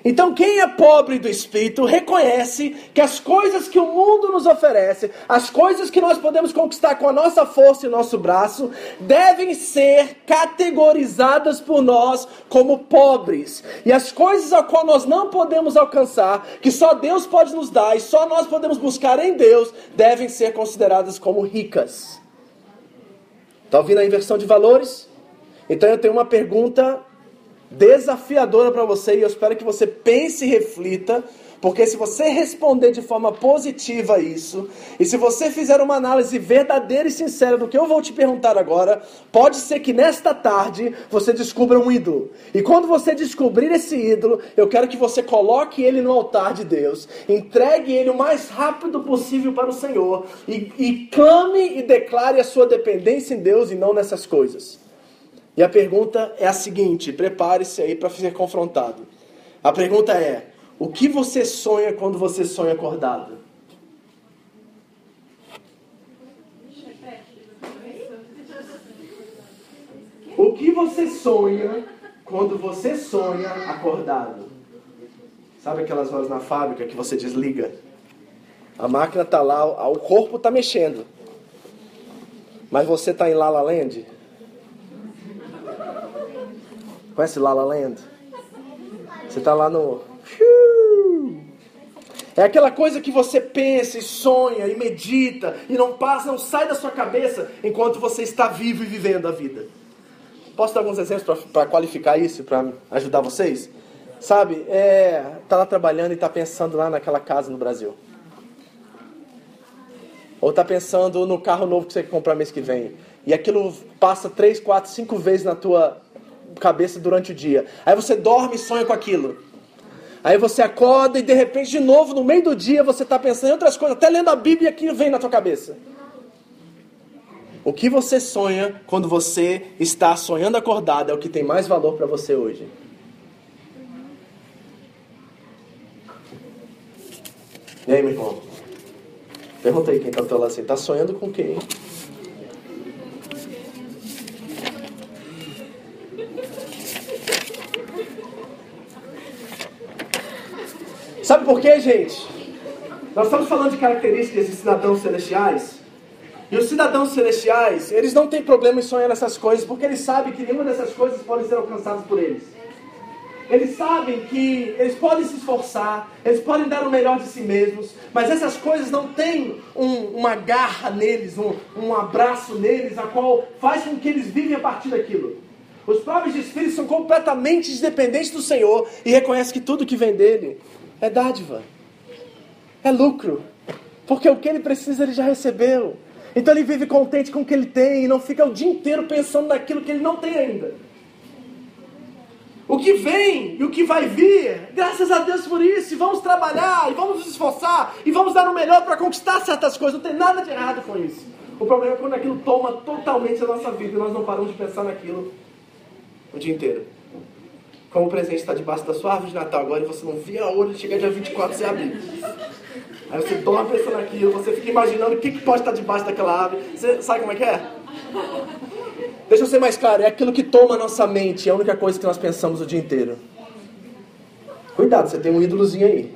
[0.04, 5.12] Então, quem é pobre do espírito reconhece que as coisas que o mundo nos oferece,
[5.28, 10.18] as coisas que nós podemos conquistar com a nossa força e nosso braço, devem ser
[10.26, 13.64] categorizadas por nós como pobres.
[13.86, 17.96] E as coisas a qual nós não podemos alcançar, que só Deus pode nos dar
[17.96, 22.20] e só nós podemos buscar em Deus, devem ser consideradas como ricas.
[23.66, 25.08] Está ouvindo a inversão de valores?
[25.70, 27.00] Então eu tenho uma pergunta
[27.70, 31.24] desafiadora para você e eu espero que você pense e reflita,
[31.62, 36.40] porque se você responder de forma positiva a isso, e se você fizer uma análise
[36.40, 39.02] verdadeira e sincera do que eu vou te perguntar agora,
[39.32, 42.32] pode ser que nesta tarde você descubra um ídolo.
[42.54, 46.64] E quando você descobrir esse ídolo, eu quero que você coloque ele no altar de
[46.64, 52.40] Deus, entregue ele o mais rápido possível para o Senhor e, e clame e declare
[52.40, 54.89] a sua dependência em Deus e não nessas coisas.
[55.60, 59.06] E a pergunta é a seguinte: prepare-se aí para ser confrontado.
[59.62, 63.40] A pergunta é: o que você sonha quando você sonha acordado?
[70.38, 71.84] O que você sonha
[72.24, 74.46] quando você sonha acordado?
[75.62, 77.70] Sabe aquelas horas na fábrica que você desliga?
[78.78, 81.06] A máquina está lá, o corpo está mexendo.
[82.72, 84.19] Mas você está em La La Land?
[87.20, 88.02] Conhece La La Land?
[89.28, 90.00] Você está lá no...
[92.34, 96.66] É aquela coisa que você pensa e sonha e medita e não passa, não sai
[96.66, 99.68] da sua cabeça enquanto você está vivo e vivendo a vida.
[100.56, 103.70] Posso dar alguns exemplos para qualificar isso, para ajudar vocês?
[104.22, 107.98] Sabe, é, tá lá trabalhando e tá pensando lá naquela casa no Brasil.
[110.40, 112.96] Ou tá pensando no carro novo que você quer comprar mês que vem.
[113.28, 116.02] E aquilo passa três, quatro, cinco vezes na tua
[116.60, 117.66] cabeça durante o dia.
[117.86, 119.38] Aí você dorme e sonha com aquilo.
[120.24, 123.50] Aí você acorda e de repente, de novo, no meio do dia, você está pensando
[123.50, 125.78] em outras coisas, até lendo a Bíblia aquilo vem na tua cabeça.
[127.64, 131.96] O que você sonha quando você está sonhando acordado é o que tem mais valor
[131.96, 132.68] para você hoje.
[137.88, 138.42] E aí, meu irmão?
[139.64, 141.58] Pergunta aí quem está do teu lado assim, está sonhando com quem?
[151.30, 152.28] Sabe por quê, gente?
[153.16, 155.76] Nós estamos falando de características de cidadãos celestiais.
[156.52, 160.34] E os cidadãos celestiais, eles não têm problema em sonhar nessas coisas, porque eles sabem
[160.34, 162.42] que nenhuma dessas coisas pode ser alcançadas por eles.
[163.48, 167.92] Eles sabem que eles podem se esforçar, eles podem dar o melhor de si mesmos,
[168.12, 173.48] mas essas coisas não têm um, uma garra neles, um, um abraço neles, a qual
[173.62, 175.38] faz com que eles vivem a partir daquilo.
[175.86, 180.58] Os próprios espíritos são completamente dependentes do Senhor e reconhecem que tudo que vem dele
[181.02, 181.62] é dádiva,
[182.84, 183.44] é lucro,
[184.08, 185.98] porque o que ele precisa ele já recebeu.
[186.36, 189.04] Então ele vive contente com o que ele tem e não fica o dia inteiro
[189.04, 190.74] pensando naquilo que ele não tem ainda.
[192.68, 196.22] O que vem e o que vai vir, graças a Deus por isso, e vamos
[196.22, 200.08] trabalhar, e vamos nos esforçar, e vamos dar o melhor para conquistar certas coisas, não
[200.08, 201.26] tem nada de errado com isso.
[201.60, 204.58] O problema é quando aquilo toma totalmente a nossa vida e nós não paramos de
[204.58, 205.34] pensar naquilo
[206.32, 206.86] o dia inteiro.
[207.92, 210.44] Como o presente está debaixo da sua árvore de Natal agora e você não via
[210.44, 212.02] a hora de chegar dia 24 e abrir.
[213.12, 216.44] Aí você toma pensando naquilo, você fica imaginando o que, que pode estar debaixo daquela
[216.44, 216.62] árvore.
[216.76, 217.62] Você sabe como é que é?
[219.28, 221.76] Deixa eu ser mais claro, é aquilo que toma a nossa mente, é a única
[221.76, 223.18] coisa que nós pensamos o dia inteiro.
[224.76, 226.14] Cuidado, você tem um ídolozinho aí.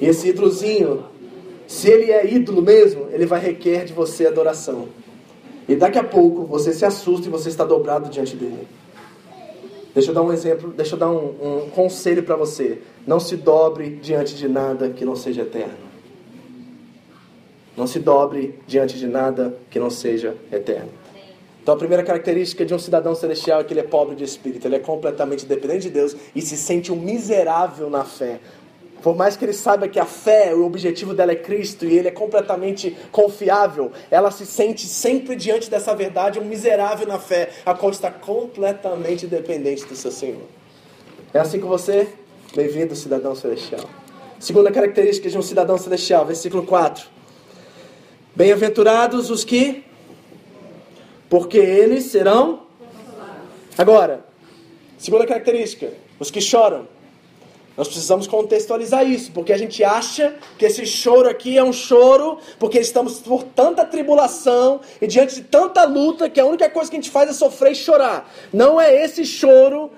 [0.00, 1.04] E esse ídolozinho,
[1.66, 4.88] se ele é ídolo mesmo, ele vai requerer de você adoração.
[5.68, 8.66] E daqui a pouco você se assusta e você está dobrado diante dele.
[9.98, 12.78] Deixa eu dar um exemplo, deixa eu dar um, um conselho para você.
[13.04, 15.74] Não se dobre diante de nada que não seja eterno.
[17.76, 20.90] Não se dobre diante de nada que não seja eterno.
[21.60, 24.68] Então a primeira característica de um cidadão celestial é que ele é pobre de espírito,
[24.68, 28.38] ele é completamente dependente de Deus e se sente um miserável na fé.
[29.02, 32.08] Por mais que ele saiba que a fé, o objetivo dela é Cristo e ele
[32.08, 37.74] é completamente confiável, ela se sente sempre diante dessa verdade um miserável na fé, a
[37.74, 40.42] qual está completamente dependente do seu Senhor.
[41.32, 42.08] É assim com você?
[42.54, 43.84] Bem-vindo, cidadão celestial.
[44.40, 47.06] Segunda característica de um cidadão celestial, versículo 4.
[48.34, 49.84] Bem-aventurados os que
[51.28, 52.62] porque eles serão.
[53.76, 54.24] Agora,
[54.96, 56.88] segunda característica: os que choram.
[57.78, 62.38] Nós precisamos contextualizar isso, porque a gente acha que esse choro aqui é um choro
[62.58, 66.96] porque estamos por tanta tribulação e diante de tanta luta que a única coisa que
[66.96, 68.28] a gente faz é sofrer e chorar.
[68.52, 69.92] Não é esse choro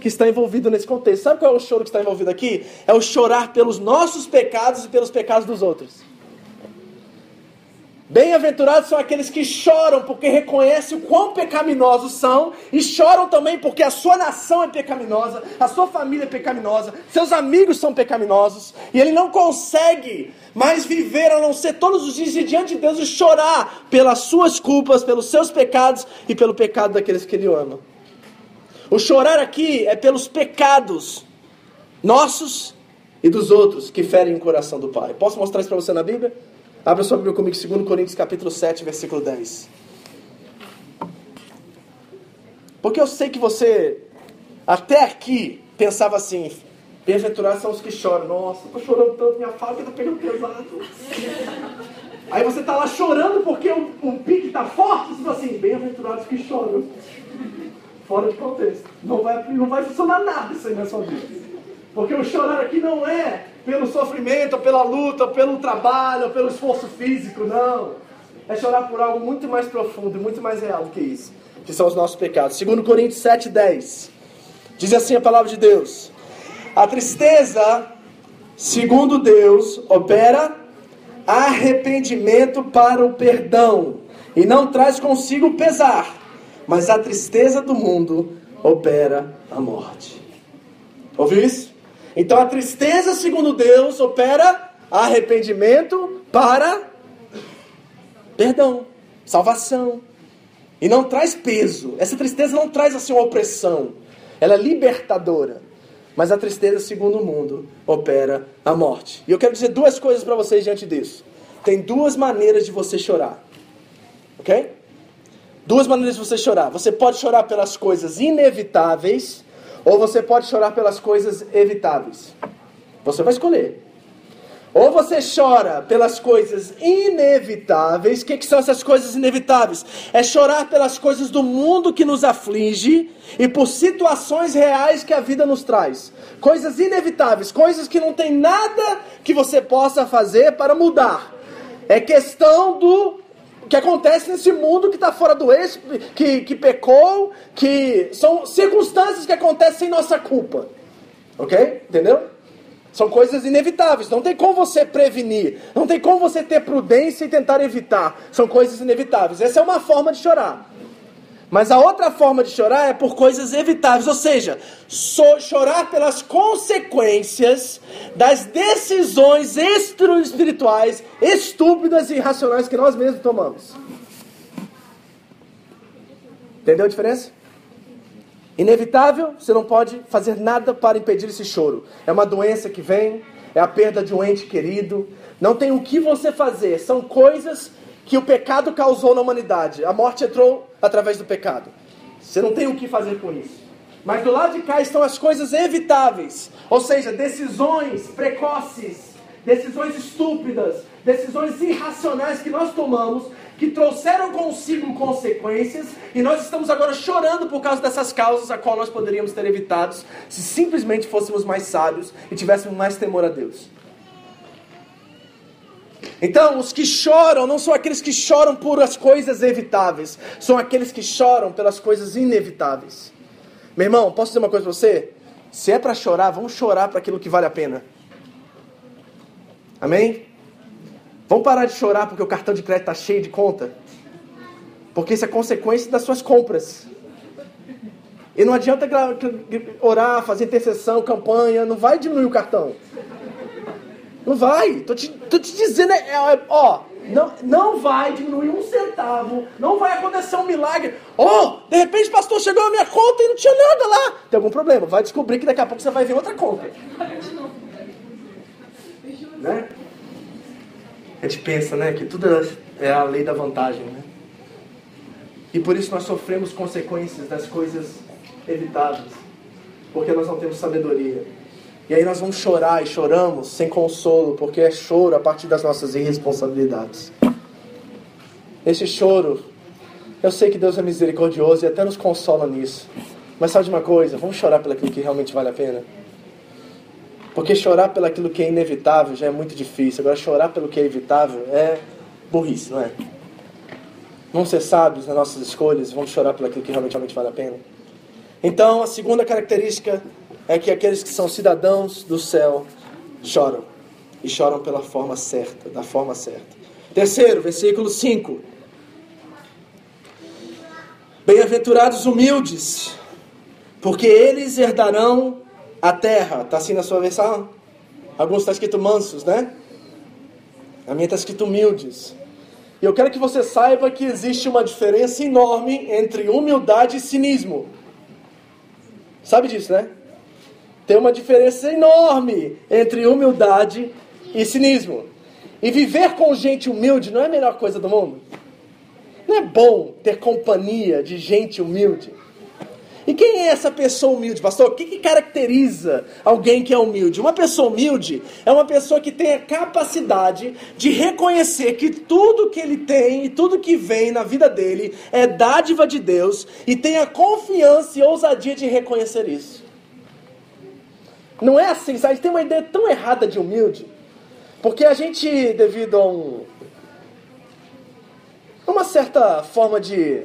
[0.00, 1.22] que está envolvido nesse contexto.
[1.22, 2.66] Sabe qual é o choro que está envolvido aqui?
[2.84, 6.09] É o chorar pelos nossos pecados e pelos pecados dos outros.
[8.10, 13.84] Bem-aventurados são aqueles que choram porque reconhecem o quão pecaminosos são e choram também porque
[13.84, 19.00] a sua nação é pecaminosa, a sua família é pecaminosa, seus amigos são pecaminosos e
[19.00, 23.06] ele não consegue mais viver a não ser todos os dias diante de Deus e
[23.06, 27.78] chorar pelas suas culpas, pelos seus pecados e pelo pecado daqueles que ele ama.
[28.90, 31.24] O chorar aqui é pelos pecados
[32.02, 32.74] nossos
[33.22, 35.14] e dos outros que ferem o coração do Pai.
[35.16, 36.32] Posso mostrar isso para você na Bíblia?
[36.84, 39.68] Abra sua Bíblia comigo, 2 Coríntios capítulo 7, versículo 10.
[42.80, 43.98] Porque eu sei que você,
[44.66, 46.50] até aqui, pensava assim,
[47.04, 48.28] bem-aventurados são os que choram.
[48.28, 50.64] Nossa, estou chorando tanto, minha fábrica está pegando pesado.
[52.30, 56.26] Aí você está lá chorando porque o, o pique está forte, você fala assim, bem-aventurados
[56.26, 56.84] que choram.
[58.08, 58.88] Fora de contexto.
[59.02, 61.49] Não vai, não vai funcionar nada isso aí na sua vida.
[61.94, 67.44] Porque o chorar aqui não é pelo sofrimento, pela luta, pelo trabalho, pelo esforço físico,
[67.44, 67.92] não.
[68.48, 71.32] É chorar por algo muito mais profundo e muito mais real do que isso,
[71.64, 72.56] que são os nossos pecados.
[72.56, 74.10] Segundo Coríntios 7:10.
[74.76, 76.10] Diz assim a palavra de Deus:
[76.74, 77.86] A tristeza,
[78.56, 80.56] segundo Deus, opera
[81.26, 83.98] arrependimento para o perdão,
[84.34, 86.12] e não traz consigo pesar,
[86.66, 90.20] mas a tristeza do mundo opera a morte.
[91.16, 91.69] Ouviu isso?
[92.16, 96.90] Então a tristeza, segundo Deus, opera arrependimento para
[98.36, 98.86] perdão,
[99.26, 100.00] salvação.
[100.80, 101.94] E não traz peso.
[101.98, 103.92] Essa tristeza não traz assim uma opressão.
[104.40, 105.60] Ela é libertadora.
[106.16, 109.22] Mas a tristeza, segundo o mundo, opera a morte.
[109.28, 111.22] E eu quero dizer duas coisas para vocês diante disso.
[111.62, 113.44] Tem duas maneiras de você chorar.
[114.38, 114.72] Ok?
[115.66, 116.70] Duas maneiras de você chorar.
[116.70, 119.44] Você pode chorar pelas coisas inevitáveis,
[119.84, 122.34] ou você pode chorar pelas coisas evitáveis.
[123.04, 123.90] Você vai escolher.
[124.72, 128.22] Ou você chora pelas coisas inevitáveis.
[128.22, 129.84] O que, que, são essas coisas inevitáveis?
[130.12, 135.20] É chorar pelas coisas do mundo que nos aflige e por situações reais que a
[135.20, 136.12] vida nos traz.
[136.40, 141.34] Coisas inevitáveis, coisas que não tem nada que você possa fazer para mudar.
[141.88, 143.20] É questão do
[143.70, 145.78] que acontece nesse mundo que está fora do eixo,
[146.16, 150.66] que, que pecou, que são circunstâncias que acontecem sem nossa culpa.
[151.38, 151.84] Ok?
[151.88, 152.20] Entendeu?
[152.92, 157.28] São coisas inevitáveis, não tem como você prevenir, não tem como você ter prudência e
[157.28, 158.20] tentar evitar.
[158.32, 159.40] São coisas inevitáveis.
[159.40, 160.68] Essa é uma forma de chorar.
[161.50, 166.22] Mas a outra forma de chorar é por coisas evitáveis, ou seja, so, chorar pelas
[166.22, 167.80] consequências
[168.14, 173.74] das decisões espirituais estúpidas e irracionais que nós mesmos tomamos.
[176.62, 177.32] Entendeu a diferença?
[178.56, 181.84] Inevitável, você não pode fazer nada para impedir esse choro.
[182.06, 183.22] É uma doença que vem,
[183.54, 185.08] é a perda de um ente querido.
[185.40, 186.78] Não tem o que você fazer.
[186.78, 187.72] São coisas
[188.10, 189.84] que o pecado causou na humanidade.
[189.84, 191.70] A morte entrou através do pecado.
[192.20, 193.62] Você não tem o que fazer com isso.
[194.04, 199.14] Mas do lado de cá estão as coisas evitáveis, ou seja, decisões precoces,
[199.46, 206.92] decisões estúpidas, decisões irracionais que nós tomamos que trouxeram consigo consequências, e nós estamos agora
[206.92, 209.94] chorando por causa dessas causas, a qual nós poderíamos ter evitado
[210.28, 213.68] se simplesmente fôssemos mais sábios e tivéssemos mais temor a Deus.
[216.22, 220.92] Então, os que choram não são aqueles que choram por as coisas evitáveis, são aqueles
[220.92, 223.12] que choram pelas coisas inevitáveis.
[223.76, 225.10] Meu irmão, posso dizer uma coisa para você?
[225.50, 227.82] Se é para chorar, vamos chorar para aquilo que vale a pena.
[229.80, 230.26] Amém?
[231.28, 233.72] Vamos parar de chorar porque o cartão de crédito está cheio de conta.
[234.94, 236.86] Porque isso é consequência das suas compras.
[238.36, 238.88] E não adianta
[239.80, 242.74] orar, fazer intercessão, campanha, não vai diminuir o cartão.
[244.26, 244.80] Não vai.
[244.80, 249.78] Tô te, tô te dizendo, é, é, ó, não, não vai diminuir um centavo, não
[249.78, 250.94] vai acontecer um milagre.
[251.16, 254.12] Oh, de repente, pastor, chegou a minha conta e não tinha nada lá.
[254.30, 254.86] Tem algum problema?
[254.86, 256.70] Vai descobrir que daqui a pouco você vai ver outra conta.
[259.38, 259.68] Né?
[261.22, 262.26] A gente pensa, né, que tudo
[262.78, 264.02] é a lei da vantagem, né?
[265.52, 267.96] E por isso nós sofremos consequências das coisas
[268.46, 269.12] evitáveis,
[269.92, 271.24] porque nós não temos sabedoria.
[271.90, 275.64] E aí nós vamos chorar e choramos sem consolo, porque é choro a partir das
[275.64, 277.12] nossas irresponsabilidades.
[278.64, 279.42] Esse choro,
[280.22, 282.88] eu sei que Deus é misericordioso e até nos consola nisso.
[283.40, 284.16] Mas sabe de uma coisa?
[284.16, 285.82] Vamos chorar pelo que realmente vale a pena.
[287.34, 290.02] Porque chorar pelo aquilo que é inevitável já é muito difícil.
[290.02, 291.80] Agora, chorar pelo que é evitável é
[292.30, 292.92] burrice, não é?
[294.32, 297.32] Vamos ser sábios nas nossas escolhas, vamos chorar pelo aquilo que realmente, realmente vale a
[297.32, 297.56] pena.
[298.44, 300.00] Então, a segunda característica
[300.50, 302.66] é que aqueles que são cidadãos do céu
[303.22, 303.62] choram.
[304.20, 306.56] E choram pela forma certa, da forma certa.
[306.92, 308.40] Terceiro, versículo 5.
[311.24, 312.96] Bem-aventurados humildes,
[313.80, 315.38] porque eles herdarão
[315.80, 316.42] a terra.
[316.42, 317.50] Está assim na sua versão?
[318.18, 319.54] Alguns está escrito mansos, né?
[320.84, 322.12] A minha está escrito humildes.
[322.82, 327.68] E eu quero que você saiba que existe uma diferença enorme entre humildade e cinismo.
[329.22, 329.90] Sabe disso, né?
[330.90, 333.92] Tem uma diferença enorme entre humildade
[334.34, 335.04] e cinismo.
[335.62, 338.20] E viver com gente humilde não é a melhor coisa do mundo.
[339.28, 342.12] Não é bom ter companhia de gente humilde.
[343.06, 344.70] E quem é essa pessoa humilde, pastor?
[344.70, 347.20] O que, que caracteriza alguém que é humilde?
[347.20, 352.58] Uma pessoa humilde é uma pessoa que tem a capacidade de reconhecer que tudo que
[352.58, 356.98] ele tem e tudo que vem na vida dele é dádiva de Deus e tem
[356.98, 359.59] a confiança e ousadia de reconhecer isso.
[361.40, 362.12] Não é assim, sabe?
[362.12, 363.86] A gente tem uma ideia tão errada de humilde,
[364.60, 366.44] porque a gente, devido a um,
[368.66, 370.22] uma certa forma de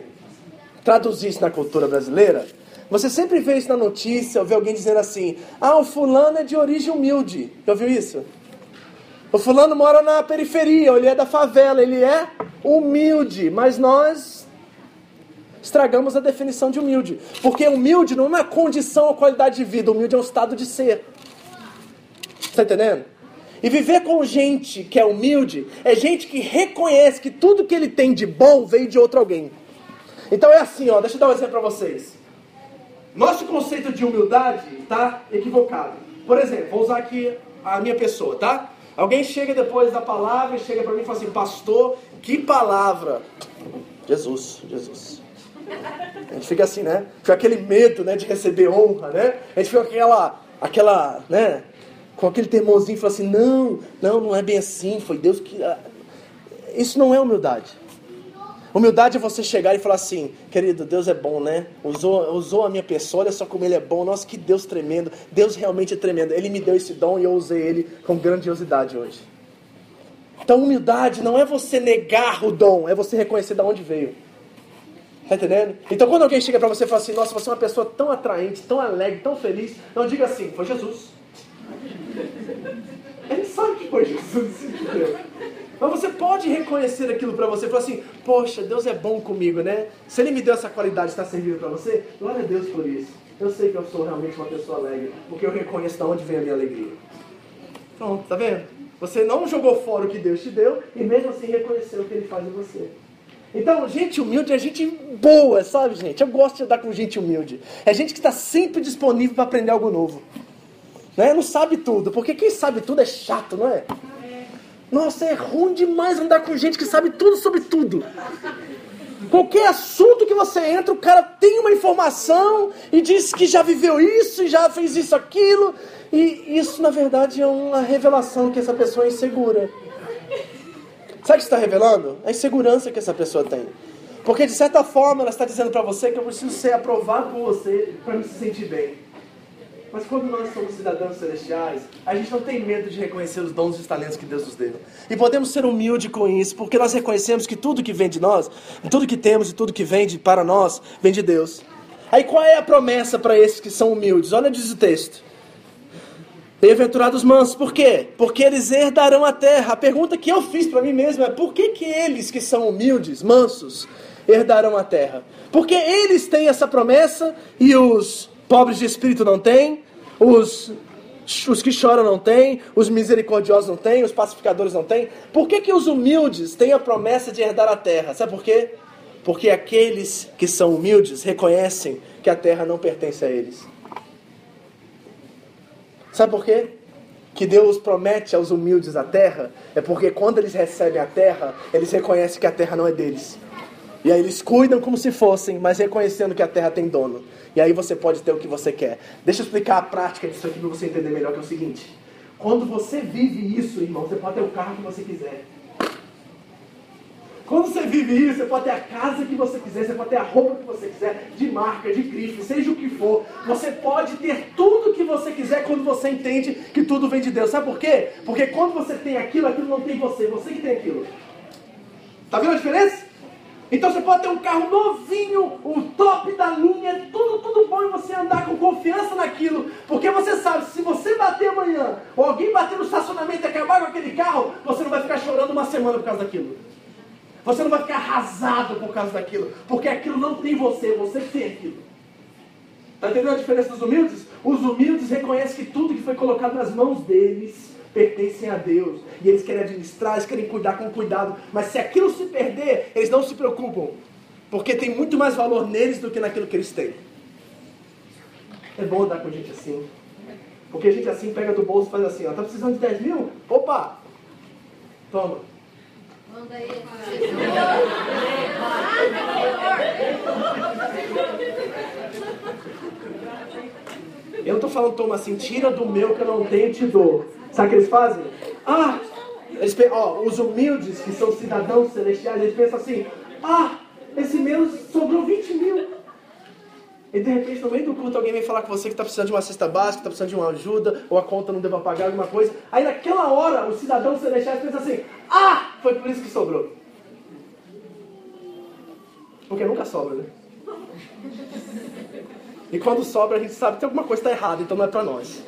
[0.84, 2.45] traduzir isso na cultura brasileira,
[2.89, 6.43] você sempre vê isso na notícia, ou vê alguém dizendo assim: ah, o fulano é
[6.43, 7.51] de origem humilde.
[7.66, 8.24] Já ouviu isso?
[9.32, 12.28] O fulano mora na periferia, ele é da favela, ele é
[12.63, 14.35] humilde, mas nós
[15.66, 17.20] estragamos a definição de humilde.
[17.41, 20.66] Porque humilde não é uma condição ou qualidade de vida, humilde é um estado de
[20.66, 21.03] ser.
[22.39, 23.05] Está entendendo?
[23.63, 27.88] E viver com gente que é humilde é gente que reconhece que tudo que ele
[27.88, 29.51] tem de bom veio de outro alguém.
[30.32, 32.13] Então é assim, ó, deixa eu dar um exemplo para vocês.
[33.16, 35.93] Nosso conceito de humildade está equivocado.
[36.28, 38.72] Por exemplo, vou usar aqui a minha pessoa, tá?
[38.95, 43.22] Alguém chega depois da palavra e chega para mim e fala assim, pastor, que palavra?
[44.07, 45.25] Jesus, Jesus.
[46.30, 47.05] A gente fica assim, né?
[47.20, 49.36] Fica aquele medo, né, de receber honra, né?
[49.55, 51.63] A gente fica com aquela, aquela, né,
[52.16, 55.63] com aquele temorzinho, fala assim, não, não, não é bem assim, foi Deus que...
[55.63, 55.78] Ah,
[56.76, 57.72] isso não é humildade.
[58.76, 61.68] Humildade é você chegar e falar assim, querido, Deus é bom, né?
[61.82, 64.03] Usou, usou a minha pessoa, olha só como ele é bom.
[64.03, 65.09] Nossa, que Deus tremendo.
[65.32, 66.34] Deus realmente é tremendo.
[66.34, 69.22] Ele me deu esse dom e eu usei ele com grandiosidade hoje.
[70.41, 74.13] Então, humildade não é você negar o dom, é você reconhecer de onde veio.
[75.28, 75.76] Tá entendendo?
[75.90, 78.12] Então, quando alguém chega para você e fala assim, nossa, você é uma pessoa tão
[78.12, 81.10] atraente, tão alegre, tão feliz, não diga assim, foi Jesus.
[83.30, 84.52] Ele sabe que foi Jesus?
[85.80, 89.88] Mas você pode reconhecer aquilo para você, falar assim, poxa, Deus é bom comigo, né?
[90.08, 93.12] Se Ele me deu essa qualidade, está servindo para você, glória a Deus por isso.
[93.40, 96.38] Eu sei que eu sou realmente uma pessoa alegre, porque eu reconheço de onde vem
[96.38, 96.94] a minha alegria.
[97.98, 98.64] Pronto, tá vendo?
[99.02, 102.14] Você não jogou fora o que Deus te deu e mesmo assim reconheceu o que
[102.14, 102.90] Ele faz em você.
[103.56, 106.20] Então, gente humilde é gente boa, sabe, gente?
[106.22, 107.62] Eu gosto de andar com gente humilde.
[107.86, 110.22] É gente que está sempre disponível para aprender algo novo.
[111.16, 111.34] Né?
[111.34, 113.86] Não sabe tudo, porque quem sabe tudo é chato, não é?
[114.91, 118.03] Nossa, é ruim demais andar com gente que sabe tudo sobre tudo.
[119.32, 124.01] Qualquer assunto que você entra, o cara tem uma informação e diz que já viveu
[124.01, 125.74] isso e já fez isso, aquilo.
[126.12, 129.70] E isso, na verdade, é uma revelação que essa pessoa é insegura.
[131.26, 132.20] Sabe o que está revelando?
[132.24, 133.66] A insegurança que essa pessoa tem.
[134.24, 137.46] Porque, de certa forma, ela está dizendo para você que eu preciso ser aprovado por
[137.46, 138.94] você para me sentir bem.
[139.92, 143.78] Mas quando nós somos cidadãos celestiais, a gente não tem medo de reconhecer os dons
[143.78, 144.74] e os talentos que Deus nos deu.
[145.10, 148.52] E podemos ser humildes com isso, porque nós reconhecemos que tudo que vem de nós,
[148.92, 151.64] tudo que temos e tudo que vem de, para nós, vem de Deus.
[152.12, 154.32] Aí qual é a promessa para esses que são humildes?
[154.32, 155.25] Olha diz o texto.
[156.66, 158.07] Bem-aventurados mansos, por quê?
[158.18, 159.74] Porque eles herdarão a terra.
[159.74, 162.68] A pergunta que eu fiz para mim mesmo é: por que, que eles que são
[162.68, 163.88] humildes, mansos,
[164.28, 165.24] herdarão a terra?
[165.51, 169.84] Porque eles têm essa promessa e os pobres de espírito não têm,
[170.20, 170.72] os,
[171.47, 175.09] os que choram não têm, os misericordiosos não têm, os pacificadores não têm.
[175.32, 178.16] Por que, que os humildes têm a promessa de herdar a terra?
[178.16, 178.72] Sabe por quê?
[179.24, 183.75] Porque aqueles que são humildes reconhecem que a terra não pertence a eles.
[186.16, 186.68] Sabe por quê?
[187.34, 191.91] Que Deus promete aos humildes a terra, é porque quando eles recebem a terra, eles
[191.91, 193.38] reconhecem que a terra não é deles.
[194.01, 197.22] E aí eles cuidam como se fossem, mas reconhecendo que a terra tem dono.
[197.53, 198.97] E aí você pode ter o que você quer.
[199.26, 201.93] Deixa eu explicar a prática disso aqui para você entender melhor, que é o seguinte.
[202.39, 205.43] Quando você vive isso, irmão, você pode ter o carro que você quiser.
[207.46, 210.16] Quando você vive isso, você pode ter a casa que você quiser, você pode ter
[210.16, 213.24] a roupa que você quiser, de marca, de grife, seja o que for.
[213.46, 217.52] Você pode ter tudo que você quiser quando você entende que tudo vem de Deus.
[217.52, 218.14] Sabe por quê?
[218.26, 221.06] Porque quando você tem aquilo, aquilo não tem você, você que tem aquilo.
[222.32, 223.06] Tá vendo a diferença?
[223.72, 227.89] Então você pode ter um carro novinho, o top da linha, tudo, tudo bom e
[227.89, 232.78] você andar com confiança naquilo, porque você sabe, se você bater amanhã, ou alguém bater
[232.78, 236.06] no estacionamento e acabar com aquele carro, você não vai ficar chorando uma semana por
[236.06, 236.56] causa daquilo.
[237.46, 241.46] Você não vai ficar arrasado por causa daquilo, porque aquilo não tem você, você tem
[241.46, 241.78] aquilo.
[242.96, 244.26] Está entendendo a diferença dos humildes?
[244.43, 249.02] Os humildes reconhecem que tudo que foi colocado nas mãos deles pertencem a Deus.
[249.24, 251.36] E eles querem administrar, eles querem cuidar com cuidado.
[251.54, 253.89] Mas se aquilo se perder, eles não se preocupam.
[254.50, 256.93] Porque tem muito mais valor neles do que naquilo que eles têm.
[258.78, 259.88] É bom andar com gente assim.
[260.72, 263.02] Porque a gente assim pega do bolso e faz assim, ó, tá precisando de 10
[263.02, 263.30] mil?
[263.48, 264.00] Opa!
[265.12, 265.39] Toma.
[266.36, 266.68] Manda aí.
[274.46, 277.26] Eu tô falando, toma assim, tira do meu que eu não tenho e te dou.
[277.54, 278.26] Sabe o que eles fazem?
[278.66, 279.00] Ah,
[279.50, 283.06] eles, ó, os humildes, que são cidadãos celestiais, eles pensam assim:
[283.42, 283.80] ah,
[284.18, 285.88] esse meu sobrou 20 mil.
[287.16, 289.28] E de repente, no meio do culto, alguém vem falar com você que está precisando
[289.28, 292.07] de uma cesta básica, está precisando de uma ajuda, ou a conta não deva pagar
[292.07, 292.51] alguma coisa.
[292.70, 294.99] Aí naquela hora, os cidadãos celestiais pensam assim:
[295.30, 296.74] ah, foi por isso que sobrou.
[299.47, 300.26] Porque nunca sobra, né?
[302.70, 305.03] E quando sobra, a gente sabe que alguma coisa está errada, então não é para
[305.03, 305.41] nós.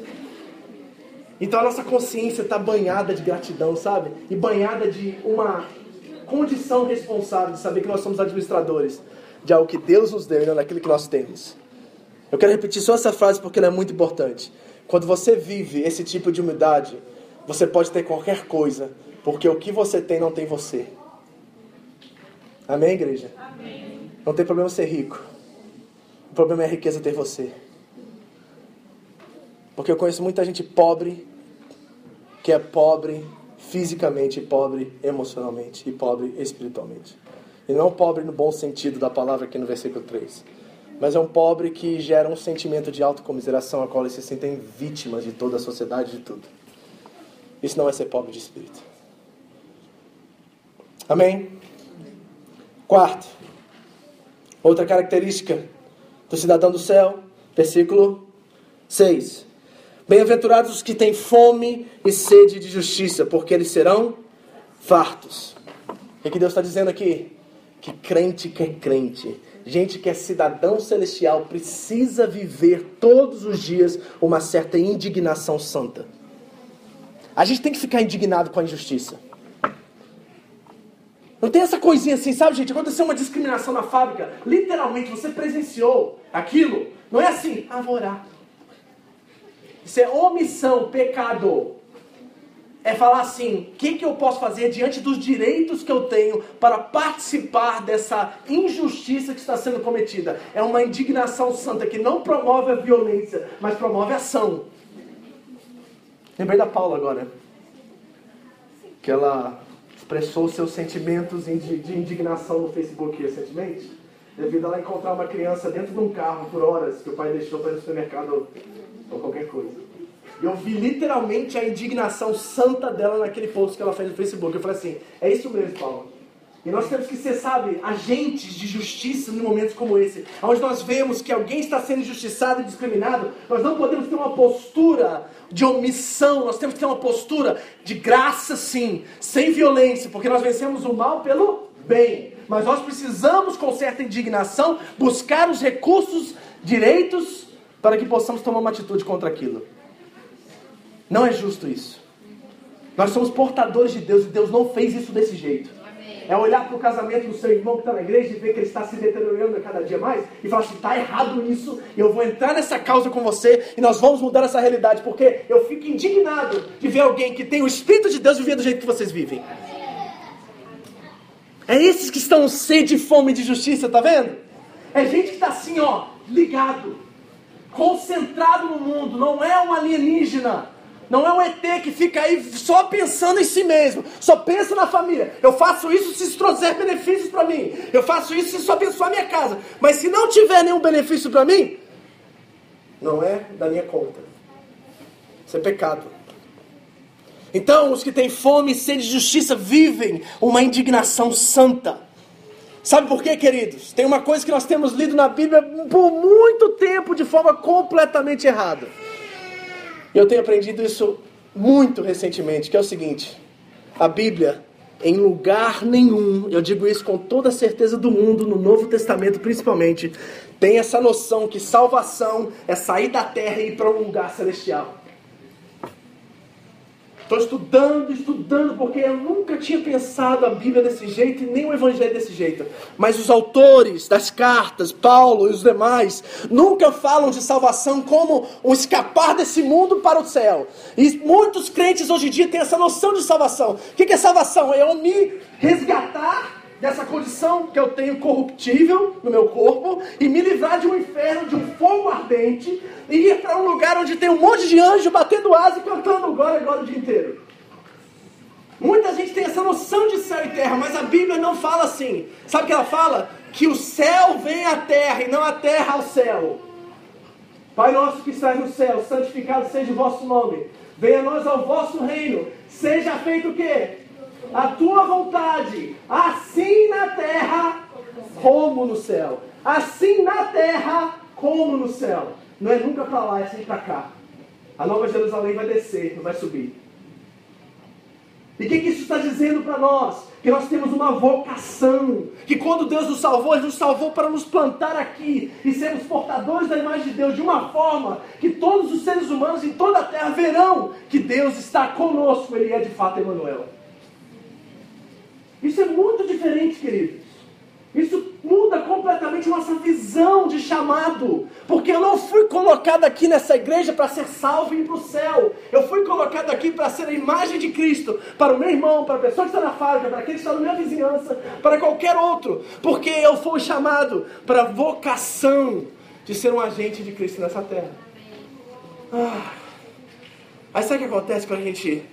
[1.41, 4.09] Então a nossa consciência está banhada de gratidão, sabe?
[4.29, 5.65] E banhada de uma
[6.27, 9.01] condição responsável de saber que nós somos administradores
[9.47, 11.55] de algo que Deus nos deu e não daquilo que nós temos.
[12.29, 14.51] Eu quero repetir só essa frase porque ela é muito importante.
[14.85, 16.99] Quando você vive esse tipo de humildade,
[17.47, 18.91] você pode ter qualquer coisa,
[19.23, 20.87] porque o que você tem não tem você.
[22.67, 23.31] Amém, igreja?
[23.37, 24.11] Amém.
[24.25, 25.23] Não tem problema ser rico.
[26.29, 27.49] O problema é a riqueza ter você.
[29.77, 31.25] Porque eu conheço muita gente pobre,
[32.43, 33.25] que é pobre
[33.57, 37.17] fisicamente, pobre emocionalmente e pobre espiritualmente.
[37.67, 40.43] E não pobre no bom sentido da palavra aqui no versículo 3.
[40.99, 44.59] Mas é um pobre que gera um sentimento de autocomiseração, a qual eles se sentem
[44.77, 46.43] vítimas de toda a sociedade, de tudo.
[47.61, 48.79] Isso não é ser pobre de espírito.
[51.07, 51.51] Amém?
[52.87, 53.27] Quarto,
[54.63, 55.65] outra característica
[56.29, 57.19] do cidadão do céu,
[57.55, 58.27] versículo
[58.87, 59.45] 6.
[60.07, 64.15] Bem-aventurados os que têm fome e sede de justiça, porque eles serão
[64.79, 65.55] fartos.
[66.23, 67.36] O que Deus está dizendo aqui?
[67.87, 73.97] Que crente que é crente, gente que é cidadão celestial, precisa viver todos os dias
[74.19, 76.05] uma certa indignação santa.
[77.33, 79.17] A gente tem que ficar indignado com a injustiça.
[81.41, 82.73] Não tem essa coisinha assim, sabe, gente?
[82.73, 84.33] Aconteceu uma discriminação na fábrica.
[84.45, 86.87] Literalmente, você presenciou aquilo.
[87.09, 88.27] Não é assim, ah, vou orar.
[89.85, 91.76] Isso é omissão, pecado.
[92.87, 96.41] É falar assim: o que, que eu posso fazer diante dos direitos que eu tenho
[96.57, 100.39] para participar dessa injustiça que está sendo cometida?
[100.55, 104.67] É uma indignação santa que não promove a violência, mas promove a ação.
[106.39, 107.27] Lembrei da Paula agora.
[109.01, 109.61] Que ela
[109.97, 113.91] expressou seus sentimentos de indignação no Facebook recentemente,
[114.37, 117.33] devido a ela encontrar uma criança dentro de um carro por horas que o pai
[117.33, 118.47] deixou para ir no supermercado
[119.11, 119.86] ou qualquer coisa.
[120.41, 124.55] Eu vi literalmente a indignação santa dela naquele post que ela fez no Facebook.
[124.55, 126.17] Eu falei assim: é isso mesmo, Paulo.
[126.67, 130.81] E nós temos que ser, sabe, agentes de justiça em momentos como esse, onde nós
[130.81, 135.63] vemos que alguém está sendo injustiçado e discriminado, nós não podemos ter uma postura de
[135.63, 140.83] omissão, nós temos que ter uma postura de graça, sim, sem violência, porque nós vencemos
[140.83, 142.33] o mal pelo bem.
[142.49, 147.47] Mas nós precisamos, com certa indignação, buscar os recursos, direitos,
[147.81, 149.76] para que possamos tomar uma atitude contra aquilo.
[151.09, 152.01] Não é justo isso.
[152.97, 155.69] Nós somos portadores de Deus e Deus não fez isso desse jeito.
[156.27, 158.59] É olhar para o casamento do seu irmão que está na igreja e ver que
[158.59, 162.11] ele está se deteriorando a cada dia mais e falar assim: está errado isso, eu
[162.11, 165.85] vou entrar nessa causa com você e nós vamos mudar essa realidade, porque eu fico
[165.85, 169.09] indignado de ver alguém que tem o Espírito de Deus viver do jeito que vocês
[169.09, 169.41] vivem.
[171.65, 174.37] É esses que estão sede e fome de justiça, tá vendo?
[174.93, 176.97] É gente que está assim, ó, ligado,
[177.71, 180.76] concentrado no mundo, não é um alienígena.
[181.09, 184.87] Não é um ET que fica aí só pensando em si mesmo, só pensa na
[184.87, 185.35] família.
[185.41, 187.73] Eu faço isso se isso trouxer benefícios para mim.
[187.93, 189.57] Eu faço isso se isso abençoar minha casa.
[189.79, 191.77] Mas se não tiver nenhum benefício para mim,
[193.01, 194.19] não é da minha conta.
[195.45, 196.03] Isso é pecado.
[197.53, 202.01] Então, os que têm fome e sede de justiça vivem uma indignação santa.
[202.83, 203.93] Sabe por quê, queridos?
[203.93, 208.45] Tem uma coisa que nós temos lido na Bíblia por muito tempo de forma completamente
[208.45, 208.87] errada.
[210.17, 211.19] Eu tenho aprendido isso
[211.55, 213.39] muito recentemente, que é o seguinte:
[213.99, 214.63] a Bíblia,
[215.03, 219.39] em lugar nenhum, eu digo isso com toda a certeza do mundo, no Novo Testamento
[219.39, 220.11] principalmente,
[220.59, 224.96] tem essa noção que salvação é sair da terra e ir para um lugar celestial.
[227.27, 231.73] Estou estudando, estudando, porque eu nunca tinha pensado a Bíblia desse jeito e nem o
[231.73, 232.65] Evangelho desse jeito.
[232.97, 238.71] Mas os autores das cartas, Paulo e os demais, nunca falam de salvação como um
[238.71, 240.67] escapar desse mundo para o céu.
[240.97, 243.73] E muitos crentes hoje em dia têm essa noção de salvação.
[243.73, 244.73] O que é salvação?
[244.73, 250.41] É eu me resgatar dessa condição que eu tenho corruptível no meu corpo e me
[250.41, 254.29] livrar de um inferno, de um fogo ardente e ir para um lugar onde tem
[254.29, 257.41] um monte de anjo batendo asa e cantando glória, glória o dia inteiro.
[258.79, 262.27] Muita gente tem essa noção de céu e terra, mas a Bíblia não fala assim.
[262.45, 263.29] Sabe o que ela fala?
[263.51, 266.61] Que o céu vem à terra e não a terra ao céu.
[267.75, 270.67] Pai nosso que estás no céu, santificado seja o vosso nome.
[270.97, 272.47] Venha a nós ao vosso reino.
[272.69, 274.06] Seja feito o quê?
[274.53, 277.87] A tua vontade, assim na terra
[278.41, 279.41] como no céu.
[279.63, 282.33] Assim na terra como no céu.
[282.59, 284.11] Não é nunca para lá, é sempre para cá.
[284.77, 286.75] A nova Jerusalém vai descer, não vai subir.
[288.59, 290.23] E o que, que isso está dizendo para nós?
[290.41, 292.27] Que nós temos uma vocação.
[292.45, 296.67] Que quando Deus nos salvou, Ele nos salvou para nos plantar aqui e sermos portadores
[296.67, 300.03] da imagem de Deus de uma forma que todos os seres humanos em toda a
[300.03, 302.55] terra verão que Deus está conosco.
[302.55, 303.76] Ele é de fato Emmanuel.
[305.61, 307.27] Isso é muito diferente, queridos.
[307.95, 311.47] Isso muda completamente nossa visão de chamado.
[311.67, 315.01] Porque eu não fui colocado aqui nessa igreja para ser salvo e ir para o
[315.01, 315.53] céu.
[315.71, 318.19] Eu fui colocado aqui para ser a imagem de Cristo.
[318.37, 320.53] Para o meu irmão, para a pessoa que está na fábrica, para aquele que está
[320.53, 322.63] na minha vizinhança, para qualquer outro.
[322.83, 325.85] Porque eu fui chamado para a vocação
[326.23, 327.91] de ser um agente de Cristo nessa terra.
[329.11, 329.53] Ah.
[330.73, 332.03] Aí sabe o que acontece quando a gente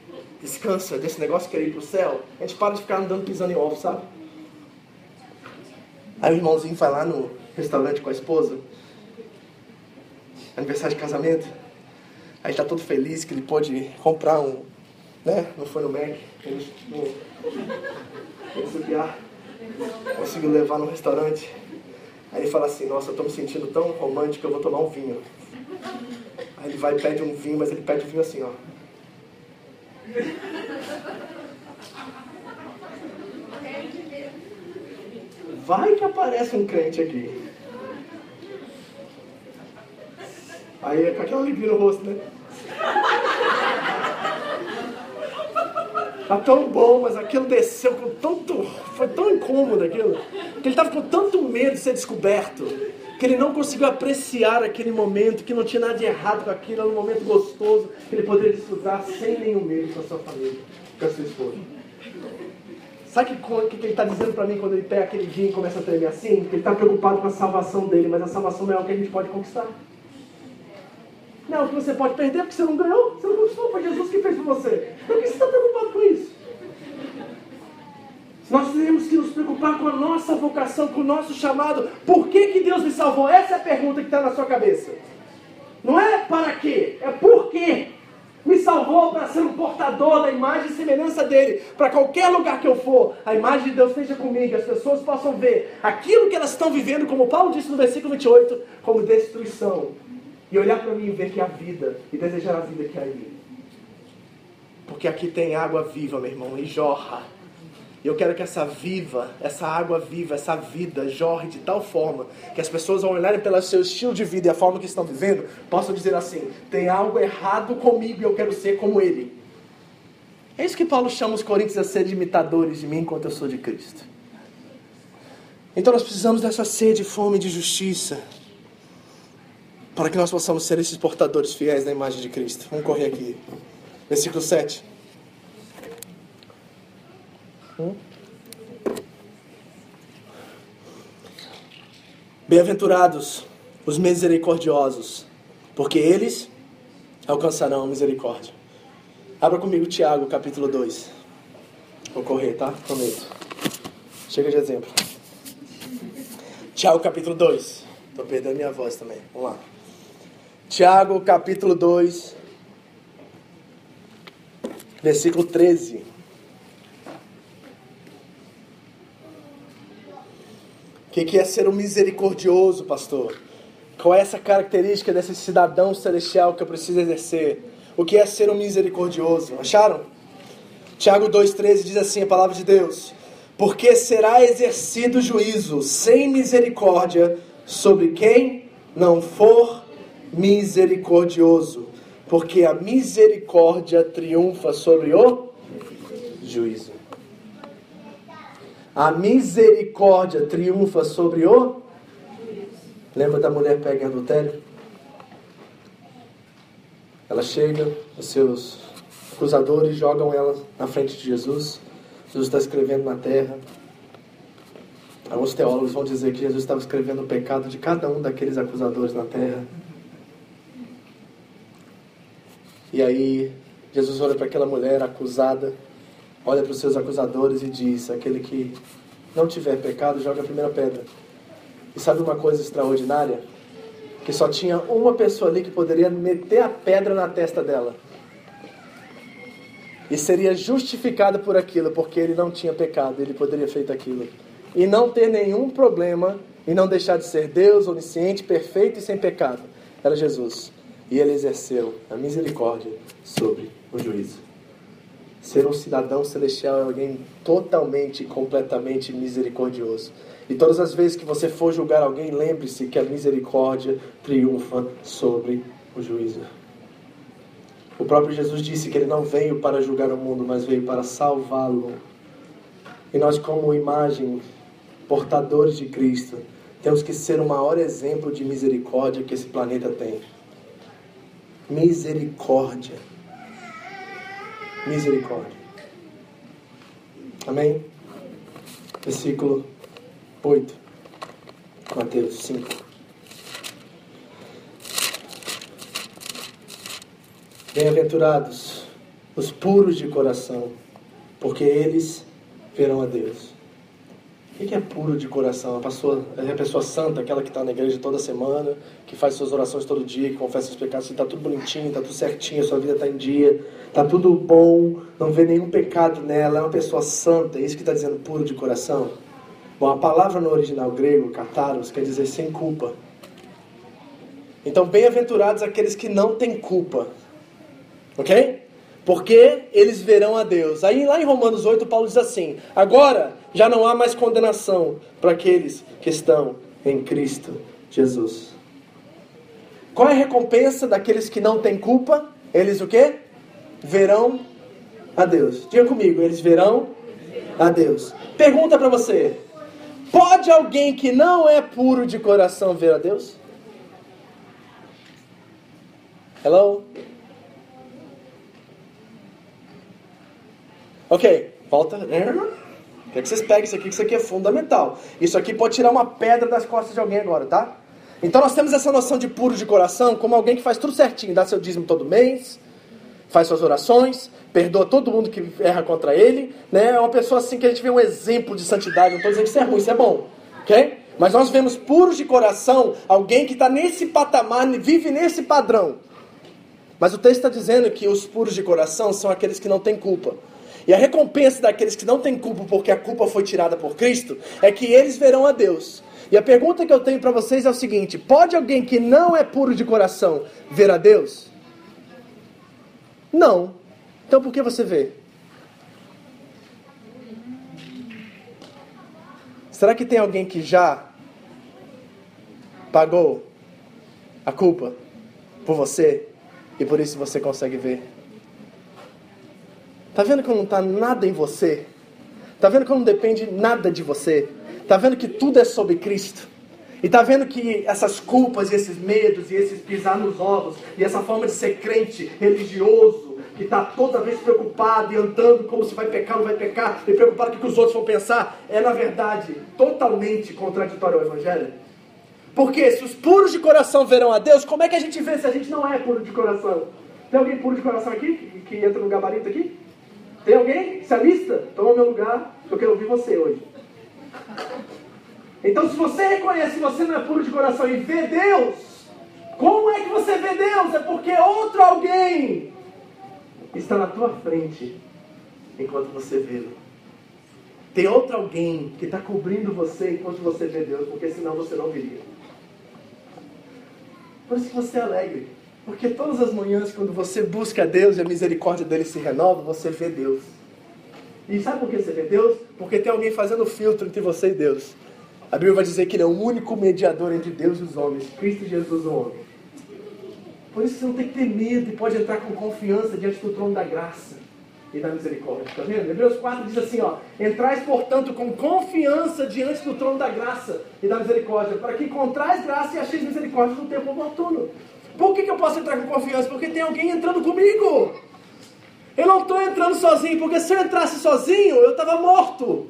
[0.44, 2.20] descansa desse negócio de querer ir para o céu?
[2.38, 4.02] A gente para de ficar andando pisando em ovos, sabe?
[6.20, 8.58] Aí o irmãozinho vai lá no restaurante com a esposa,
[10.56, 11.46] aniversário de casamento.
[12.42, 14.64] Aí está todo feliz que ele pode comprar um,
[15.24, 15.46] né?
[15.56, 16.14] Não foi no Mac,
[16.44, 17.04] ele não
[20.16, 21.50] conseguiu levar no restaurante.
[22.32, 24.90] Aí ele fala assim, nossa, eu estou me sentindo tão romântico, eu vou tomar um
[24.90, 25.22] vinho.
[26.58, 28.50] Aí ele vai e pede um vinho, mas ele pede um vinho assim, ó.
[35.66, 37.48] Vai que aparece um crente aqui.
[40.82, 42.16] Aí é com aquela alegria no rosto, né?
[46.28, 48.64] Tá tão bom, mas aquilo desceu com tanto.
[48.96, 50.18] Foi tão incômodo aquilo.
[50.62, 52.64] Que ele estava com tanto medo de ser descoberto.
[53.18, 56.80] Que ele não conseguiu apreciar aquele momento, que não tinha nada de errado com aquilo,
[56.80, 60.60] era um momento gostoso, que ele poderia desfrutar sem nenhum medo com a sua família,
[60.98, 61.56] com a sua esposa.
[63.14, 65.52] Sabe o que, que, ele está dizendo para mim quando ele pega aquele dia e
[65.52, 66.44] começa a tremer assim?
[66.44, 68.90] Que ele está preocupado com a salvação dele, mas a salvação não é o que
[68.90, 69.68] a gente pode conquistar.
[71.48, 74.10] Não, o que você pode perder porque você não ganhou, você não conquistou, foi Jesus
[74.10, 74.94] que fez por você.
[75.06, 76.33] Por que você está preocupado com isso?
[78.50, 81.88] Nós temos que nos preocupar com a nossa vocação, com o nosso chamado.
[82.04, 83.28] Por que, que Deus me salvou?
[83.28, 84.92] Essa é a pergunta que está na sua cabeça.
[85.82, 87.88] Não é para quê, é por quê
[88.44, 91.62] me salvou para ser um portador da imagem e semelhança dele.
[91.78, 95.32] Para qualquer lugar que eu for, a imagem de Deus esteja comigo, as pessoas possam
[95.38, 99.92] ver aquilo que elas estão vivendo, como Paulo disse no versículo 28, como destruição.
[100.52, 103.06] E olhar para mim e ver que há vida, e desejar a vida que há
[103.06, 103.38] em mim.
[104.86, 107.22] Porque aqui tem água viva, meu irmão, e jorra
[108.08, 112.60] eu quero que essa viva, essa água viva, essa vida jorre de tal forma que
[112.60, 115.48] as pessoas ao olharem pelo seu estilo de vida e a forma que estão vivendo,
[115.70, 119.32] possam dizer assim: tem algo errado comigo e eu quero ser como ele.
[120.58, 123.48] É isso que Paulo chama os coríntios a ser imitadores de mim enquanto eu sou
[123.48, 124.04] de Cristo.
[125.74, 128.20] Então nós precisamos dessa sede, fome de justiça,
[129.94, 132.66] para que nós possamos ser esses portadores fiéis da imagem de Cristo.
[132.70, 133.34] Vamos correr aqui.
[134.08, 134.93] Versículo 7.
[142.46, 143.44] Bem-aventurados
[143.84, 145.26] os misericordiosos,
[145.74, 146.48] porque eles
[147.26, 148.54] alcançarão a misericórdia.
[149.40, 151.10] Abra comigo Tiago, capítulo 2.
[152.14, 152.72] Vou correr, tá?
[152.86, 153.26] Prometo.
[154.28, 154.90] Chega de exemplo.
[156.74, 157.84] Tiago, capítulo 2.
[158.10, 159.18] Estou perdendo minha voz também.
[159.32, 159.58] Vamos lá.
[160.68, 162.36] Tiago, capítulo 2,
[165.02, 166.13] versículo 13.
[171.16, 173.38] O que é ser um misericordioso, pastor?
[174.02, 177.62] Qual é essa característica desse cidadão celestial que eu preciso exercer?
[177.96, 179.54] O que é ser um misericordioso?
[179.60, 180.00] Acharam?
[180.98, 183.14] Tiago 2,13 diz assim: a palavra de Deus.
[183.56, 188.64] Porque será exercido juízo sem misericórdia sobre quem
[188.96, 189.84] não for
[190.32, 191.86] misericordioso.
[192.26, 195.50] Porque a misericórdia triunfa sobre o
[196.42, 196.93] juízo.
[198.94, 201.82] A misericórdia triunfa sobre o.
[203.16, 204.62] Lembra da mulher pega em adultério?
[207.28, 208.78] Ela chega, os seus
[209.32, 211.80] acusadores jogam ela na frente de Jesus.
[212.26, 213.58] Jesus está escrevendo na terra.
[215.28, 219.12] Alguns teólogos vão dizer que Jesus estava escrevendo o pecado de cada um daqueles acusadores
[219.12, 219.64] na terra.
[222.92, 223.52] E aí,
[223.92, 225.72] Jesus olha para aquela mulher acusada
[226.44, 228.74] olha para os seus acusadores e diz: aquele que
[229.34, 231.02] não tiver pecado, joga a primeira pedra.
[231.94, 233.40] E sabe uma coisa extraordinária?
[234.24, 237.94] Que só tinha uma pessoa ali que poderia meter a pedra na testa dela.
[240.10, 244.26] E seria justificada por aquilo, porque ele não tinha pecado, ele poderia feito aquilo.
[244.74, 249.16] E não ter nenhum problema e não deixar de ser Deus, onisciente, perfeito e sem
[249.16, 249.62] pecado.
[250.02, 250.72] Era Jesus.
[251.10, 252.92] E ele exerceu a misericórdia
[253.22, 254.43] sobre o juízo.
[255.44, 260.10] Ser um cidadão celestial é alguém totalmente, completamente misericordioso.
[260.48, 265.62] E todas as vezes que você for julgar alguém, lembre-se que a misericórdia triunfa sobre
[265.94, 266.40] o juízo.
[267.98, 271.02] O próprio Jesus disse que ele não veio para julgar o mundo, mas veio para
[271.02, 271.92] salvá-lo.
[273.12, 274.40] E nós, como imagem,
[275.06, 276.38] portadores de Cristo,
[276.82, 280.20] temos que ser o maior exemplo de misericórdia que esse planeta tem.
[281.68, 282.96] Misericórdia.
[284.86, 285.56] Misericórdia.
[287.46, 287.84] Amém?
[289.02, 289.64] Versículo
[290.42, 290.74] 8.
[291.96, 292.68] Mateus 5.
[297.74, 298.84] Bem-aventurados
[299.34, 300.72] os puros de coração,
[301.40, 302.24] porque eles
[302.76, 303.54] verão a Deus.
[304.60, 305.78] O que é puro de coração?
[305.78, 308.76] A pessoa, é a pessoa santa, aquela que está na igreja toda semana,
[309.14, 312.12] que faz suas orações todo dia, que confessa os pecados, está tudo bonitinho, está tudo
[312.12, 316.62] certinho, sua vida está em dia, está tudo bom, não vê nenhum pecado nela, é
[316.62, 319.10] uma pessoa santa, é isso que está dizendo puro de coração?
[319.78, 322.92] Bom, a palavra no original grego, kataros, quer dizer sem culpa.
[324.66, 327.06] Então, bem-aventurados aqueles que não têm culpa.
[328.16, 328.62] Ok?
[329.04, 330.82] Porque eles verão a Deus.
[330.82, 335.32] Aí lá em Romanos 8, Paulo diz assim: Agora já não há mais condenação para
[335.32, 337.60] aqueles que estão em Cristo
[337.90, 338.53] Jesus.
[339.94, 342.28] Qual é a recompensa daqueles que não têm culpa?
[342.52, 343.16] Eles o quê?
[343.80, 344.40] Verão
[345.16, 345.68] a Deus.
[345.70, 346.88] Diga comigo, eles verão
[347.58, 348.12] a Deus.
[348.36, 349.38] Pergunta para você:
[350.10, 353.36] Pode alguém que não é puro de coração ver a Deus?
[356.44, 356.84] Hello?
[361.08, 361.98] Ok, volta.
[361.98, 364.98] Quero que vocês peguem isso aqui, que isso aqui é fundamental.
[365.20, 367.76] Isso aqui pode tirar uma pedra das costas de alguém agora, tá?
[368.22, 371.34] Então nós temos essa noção de puro de coração como alguém que faz tudo certinho,
[371.34, 372.58] dá seu dízimo todo mês,
[373.28, 376.90] faz suas orações, perdoa todo mundo que erra contra ele, né?
[376.90, 379.10] É uma pessoa assim que a gente vê um exemplo de santidade.
[379.10, 380.28] Não estou dizendo que isso é ruim, isso é bom,
[380.62, 380.98] ok?
[381.18, 385.96] Mas nós vemos puros de coração alguém que está nesse patamar, vive nesse padrão.
[386.98, 389.96] Mas o texto está dizendo que os puros de coração são aqueles que não têm
[389.96, 390.34] culpa.
[390.86, 394.36] E a recompensa daqueles que não têm culpa porque a culpa foi tirada por Cristo
[394.60, 396.02] é que eles verão a Deus.
[396.30, 399.36] E a pergunta que eu tenho para vocês é o seguinte: pode alguém que não
[399.36, 401.48] é puro de coração ver a Deus?
[403.32, 403.74] Não.
[404.26, 405.10] Então por que você vê?
[409.70, 411.04] Será que tem alguém que já
[412.92, 413.44] pagou
[414.46, 414.92] a culpa
[415.66, 416.28] por você
[416.78, 418.02] e por isso você consegue ver?
[420.14, 421.86] Tá vendo que não está nada em você?
[422.60, 424.48] Tá vendo que não depende nada de você?
[424.86, 426.48] Tá vendo que tudo é sobre Cristo?
[427.02, 431.04] E tá vendo que essas culpas e esses medos e esses pisar nos ovos e
[431.04, 435.94] essa forma de ser crente religioso que está toda vez preocupado e andando como se
[435.94, 438.58] vai pecar ou não vai pecar e preocupado com o que os outros vão pensar
[438.68, 441.74] é na verdade totalmente contraditório ao Evangelho.
[442.54, 445.36] Porque se os puros de coração verão a Deus, como é que a gente vê
[445.38, 446.84] se a gente não é puro de coração?
[447.30, 449.76] Tem alguém puro de coração aqui que, entra no gabarito aqui?
[450.44, 451.02] Tem alguém?
[451.02, 451.64] Se alista?
[451.74, 453.60] Toma meu lugar, eu quero ouvir você hoje.
[455.64, 458.74] Então, se você reconhece que você não é puro de coração e vê Deus,
[459.56, 460.94] como é que você vê Deus?
[460.94, 462.70] É porque outro alguém
[463.74, 464.94] está na tua frente
[465.78, 466.72] enquanto você vê-lo.
[467.94, 471.88] Tem outro alguém que está cobrindo você enquanto você vê Deus, porque senão você não
[471.88, 472.20] viria.
[474.46, 475.46] Por isso que você é alegre.
[475.86, 479.90] Porque todas as manhãs, quando você busca Deus e a misericórdia dele se renova, você
[479.90, 480.42] vê Deus.
[481.48, 482.58] E sabe por que você vê Deus?
[482.76, 484.94] Porque tem alguém fazendo filtro entre você e Deus.
[485.54, 488.28] A Bíblia vai dizer que ele é o único mediador entre Deus e os homens,
[488.40, 489.34] Cristo Jesus, o homem.
[490.72, 493.52] Por isso você não tem que ter medo e pode entrar com confiança diante do
[493.52, 494.34] trono da graça
[494.92, 495.66] e da misericórdia.
[495.68, 496.10] Está vendo?
[496.10, 501.06] Hebreus 4 diz assim: ó, Entrais, portanto, com confiança diante do trono da graça e
[501.06, 504.70] da misericórdia, para que encontrais graça e acheis misericórdia no tempo oportuno.
[505.16, 506.48] Por que, que eu posso entrar com confiança?
[506.48, 508.12] Porque tem alguém entrando comigo.
[509.16, 512.88] Eu não estou entrando sozinho, porque se eu entrasse sozinho, eu estava morto.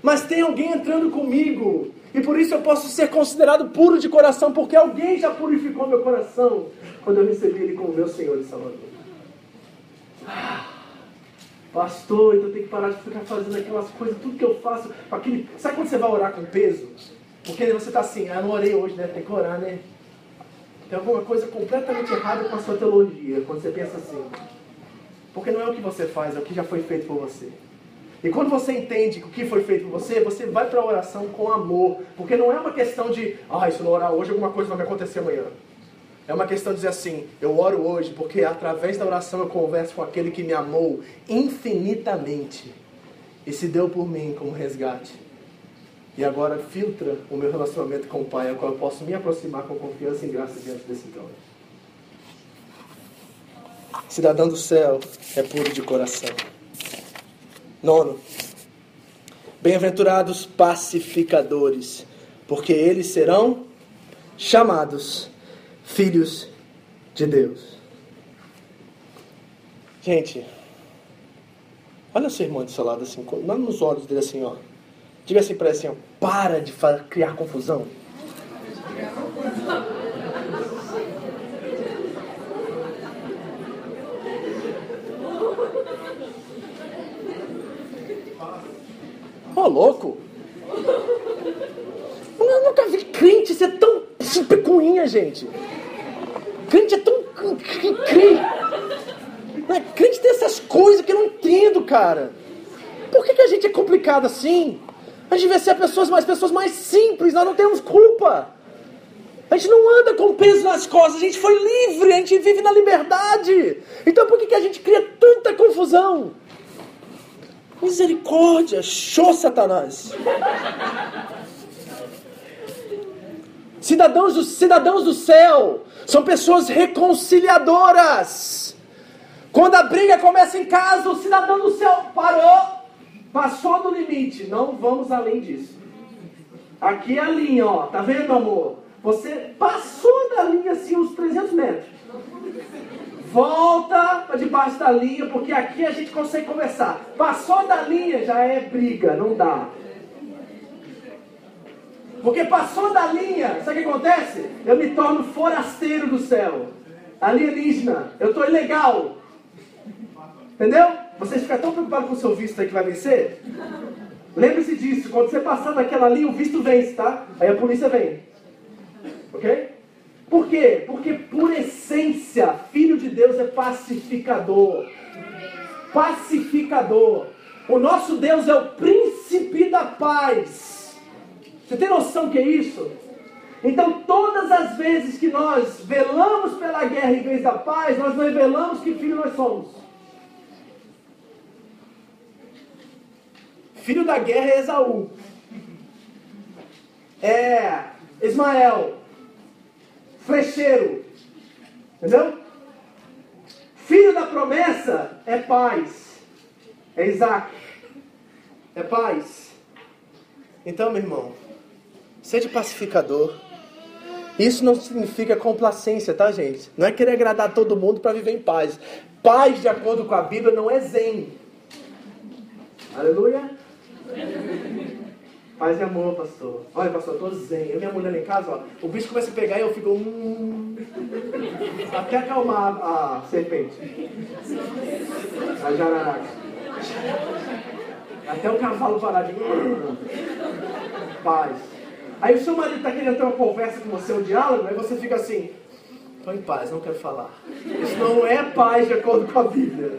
[0.00, 1.95] Mas tem alguém entrando comigo.
[2.16, 6.00] E por isso eu posso ser considerado puro de coração, porque alguém já purificou meu
[6.00, 6.68] coração
[7.04, 8.78] quando eu recebi Ele como meu Senhor e Salvador.
[10.26, 10.66] Ah,
[11.74, 14.90] pastor, então tenho que parar de ficar fazendo aquelas coisas, tudo que eu faço.
[15.10, 15.46] Aquele...
[15.58, 16.88] Sabe quando você vai orar com peso?
[17.44, 19.08] Porque você está assim, ah, não orei hoje, né?
[19.08, 19.78] Tem que orar, né?
[20.88, 24.24] Tem alguma coisa completamente errada com a sua teologia quando você pensa assim.
[25.34, 27.50] Porque não é o que você faz, é o que já foi feito por você.
[28.24, 31.28] E quando você entende o que foi feito por você, você vai para a oração
[31.28, 32.02] com amor.
[32.16, 35.18] Porque não é uma questão de, ah, se não orar hoje, alguma coisa vai acontecer
[35.18, 35.44] amanhã.
[36.28, 39.94] É uma questão de dizer assim: eu oro hoje porque através da oração eu converso
[39.94, 42.74] com aquele que me amou infinitamente
[43.46, 45.14] e se deu por mim como resgate.
[46.18, 49.64] E agora filtra o meu relacionamento com o Pai, ao qual eu posso me aproximar
[49.64, 51.30] com confiança e graça diante desse trono.
[54.08, 54.98] Cidadão do céu
[55.36, 56.30] é puro de coração.
[57.82, 58.18] Nono.
[59.60, 62.06] Bem-aventurados pacificadores,
[62.46, 63.64] porque eles serão
[64.36, 65.30] chamados
[65.84, 66.48] filhos
[67.14, 67.76] de Deus.
[70.02, 70.46] Gente,
[72.14, 74.54] olha seu irmão do seu lado assim, lá nos olhos dele assim, ó.
[75.24, 76.72] Diga assim para ele assim, ó, para de
[77.10, 77.86] criar confusão.
[89.66, 90.18] Louco!
[92.38, 94.02] Eu nunca vi crente ser tão
[94.48, 95.48] picuinha, gente.
[96.70, 97.22] Crente é tão.
[97.24, 98.40] Crente.
[99.68, 102.32] É, crente tem essas coisas que eu não entendo, cara.
[103.10, 104.80] Por que, que a gente é complicado assim?
[105.30, 108.54] A gente devia ser pessoas mais, pessoas mais simples, nós não temos culpa.
[109.50, 112.62] A gente não anda com peso nas costas, a gente foi livre, a gente vive
[112.62, 113.78] na liberdade.
[114.04, 116.32] Então por que, que a gente cria tanta confusão?
[117.80, 120.12] Misericórdia, show Satanás.
[123.80, 128.76] Cidadãos do, cidadãos do céu são pessoas reconciliadoras.
[129.52, 132.80] Quando a briga começa em casa, o cidadão do céu parou,
[133.32, 134.48] passou do limite.
[134.48, 135.76] Não vamos além disso.
[136.80, 137.86] Aqui é a linha, ó.
[137.86, 138.78] Tá vendo, amor?
[139.02, 141.86] Você passou da linha assim uns 300 metros.
[143.32, 147.00] Volta para debaixo da linha, porque aqui a gente consegue conversar.
[147.16, 149.68] Passou da linha já é briga, não dá.
[152.22, 154.46] Porque passou da linha, sabe o que acontece?
[154.64, 156.68] Eu me torno forasteiro do céu.
[157.20, 158.12] Alienígena.
[158.18, 159.16] Eu estou ilegal.
[160.52, 160.88] Entendeu?
[161.18, 163.42] Vocês ficam tão preocupados com o seu visto aí que vai vencer?
[164.36, 165.10] Lembre-se disso.
[165.10, 167.26] Quando você passar daquela linha, o visto vence, tá?
[167.40, 168.20] Aí a polícia vem.
[169.32, 169.75] Ok?
[170.28, 170.82] Por quê?
[170.86, 174.90] Porque por essência, filho de Deus é pacificador.
[175.92, 177.26] Pacificador.
[177.68, 180.96] O nosso Deus é o príncipe da paz.
[181.66, 182.90] Você tem noção que é isso?
[183.62, 188.80] Então, todas as vezes que nós velamos pela guerra em vez da paz, nós revelamos
[188.80, 189.74] que filho nós somos.
[193.76, 195.10] Filho da guerra é Esaú.
[197.22, 197.84] É
[198.22, 199.05] Ismael
[200.26, 201.04] flecheiro.
[201.96, 202.38] Entendeu?
[203.76, 206.18] Filho da promessa é paz.
[206.96, 207.50] É Isaac.
[208.74, 209.50] É paz.
[210.64, 211.32] Então, meu irmão,
[212.20, 213.34] seja pacificador.
[214.38, 216.70] Isso não significa complacência, tá, gente?
[216.76, 218.78] Não é querer agradar todo mundo para viver em paz.
[219.22, 221.28] Paz, de acordo com a Bíblia, não é zen.
[222.94, 223.50] Aleluia.
[225.58, 226.66] Paz e amor, pastor.
[226.74, 227.68] Olha, pastor, eu tô zen.
[227.68, 229.72] Eu e minha mulher lá em casa, ó, o bicho começa a pegar e eu
[229.72, 229.90] fico.
[229.90, 230.76] Hum,
[231.96, 233.74] até acalmar a, serpente.
[235.64, 236.24] A jararaca.
[238.28, 239.32] Até o cavalo parar de.
[239.32, 239.96] Hum,
[241.24, 241.56] paz.
[242.20, 244.96] Aí o seu marido está querendo ter uma conversa com você, um diálogo, aí você
[244.96, 245.50] fica assim.
[246.18, 247.30] Estou em paz, não quero falar.
[247.64, 249.92] Isso não é paz de acordo com a Bíblia.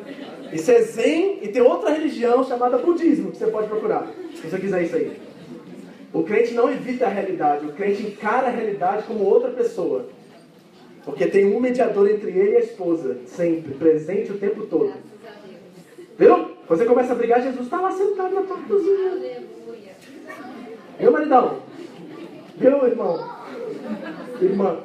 [0.54, 4.08] Isso é Zen e tem outra religião chamada budismo que você pode procurar.
[4.36, 5.27] Se você quiser isso aí.
[6.14, 10.06] O crente não evita a realidade, o crente encara a realidade como outra pessoa.
[11.04, 14.94] Porque tem um mediador entre ele e a esposa, sempre, presente o tempo todo.
[16.18, 16.52] Viu?
[16.68, 19.44] Você começa a brigar, Jesus está lá sentado na tua cozinha.
[21.00, 21.60] Viu, maridão?
[22.58, 23.38] Viu, irmão?
[24.42, 24.80] Irmã?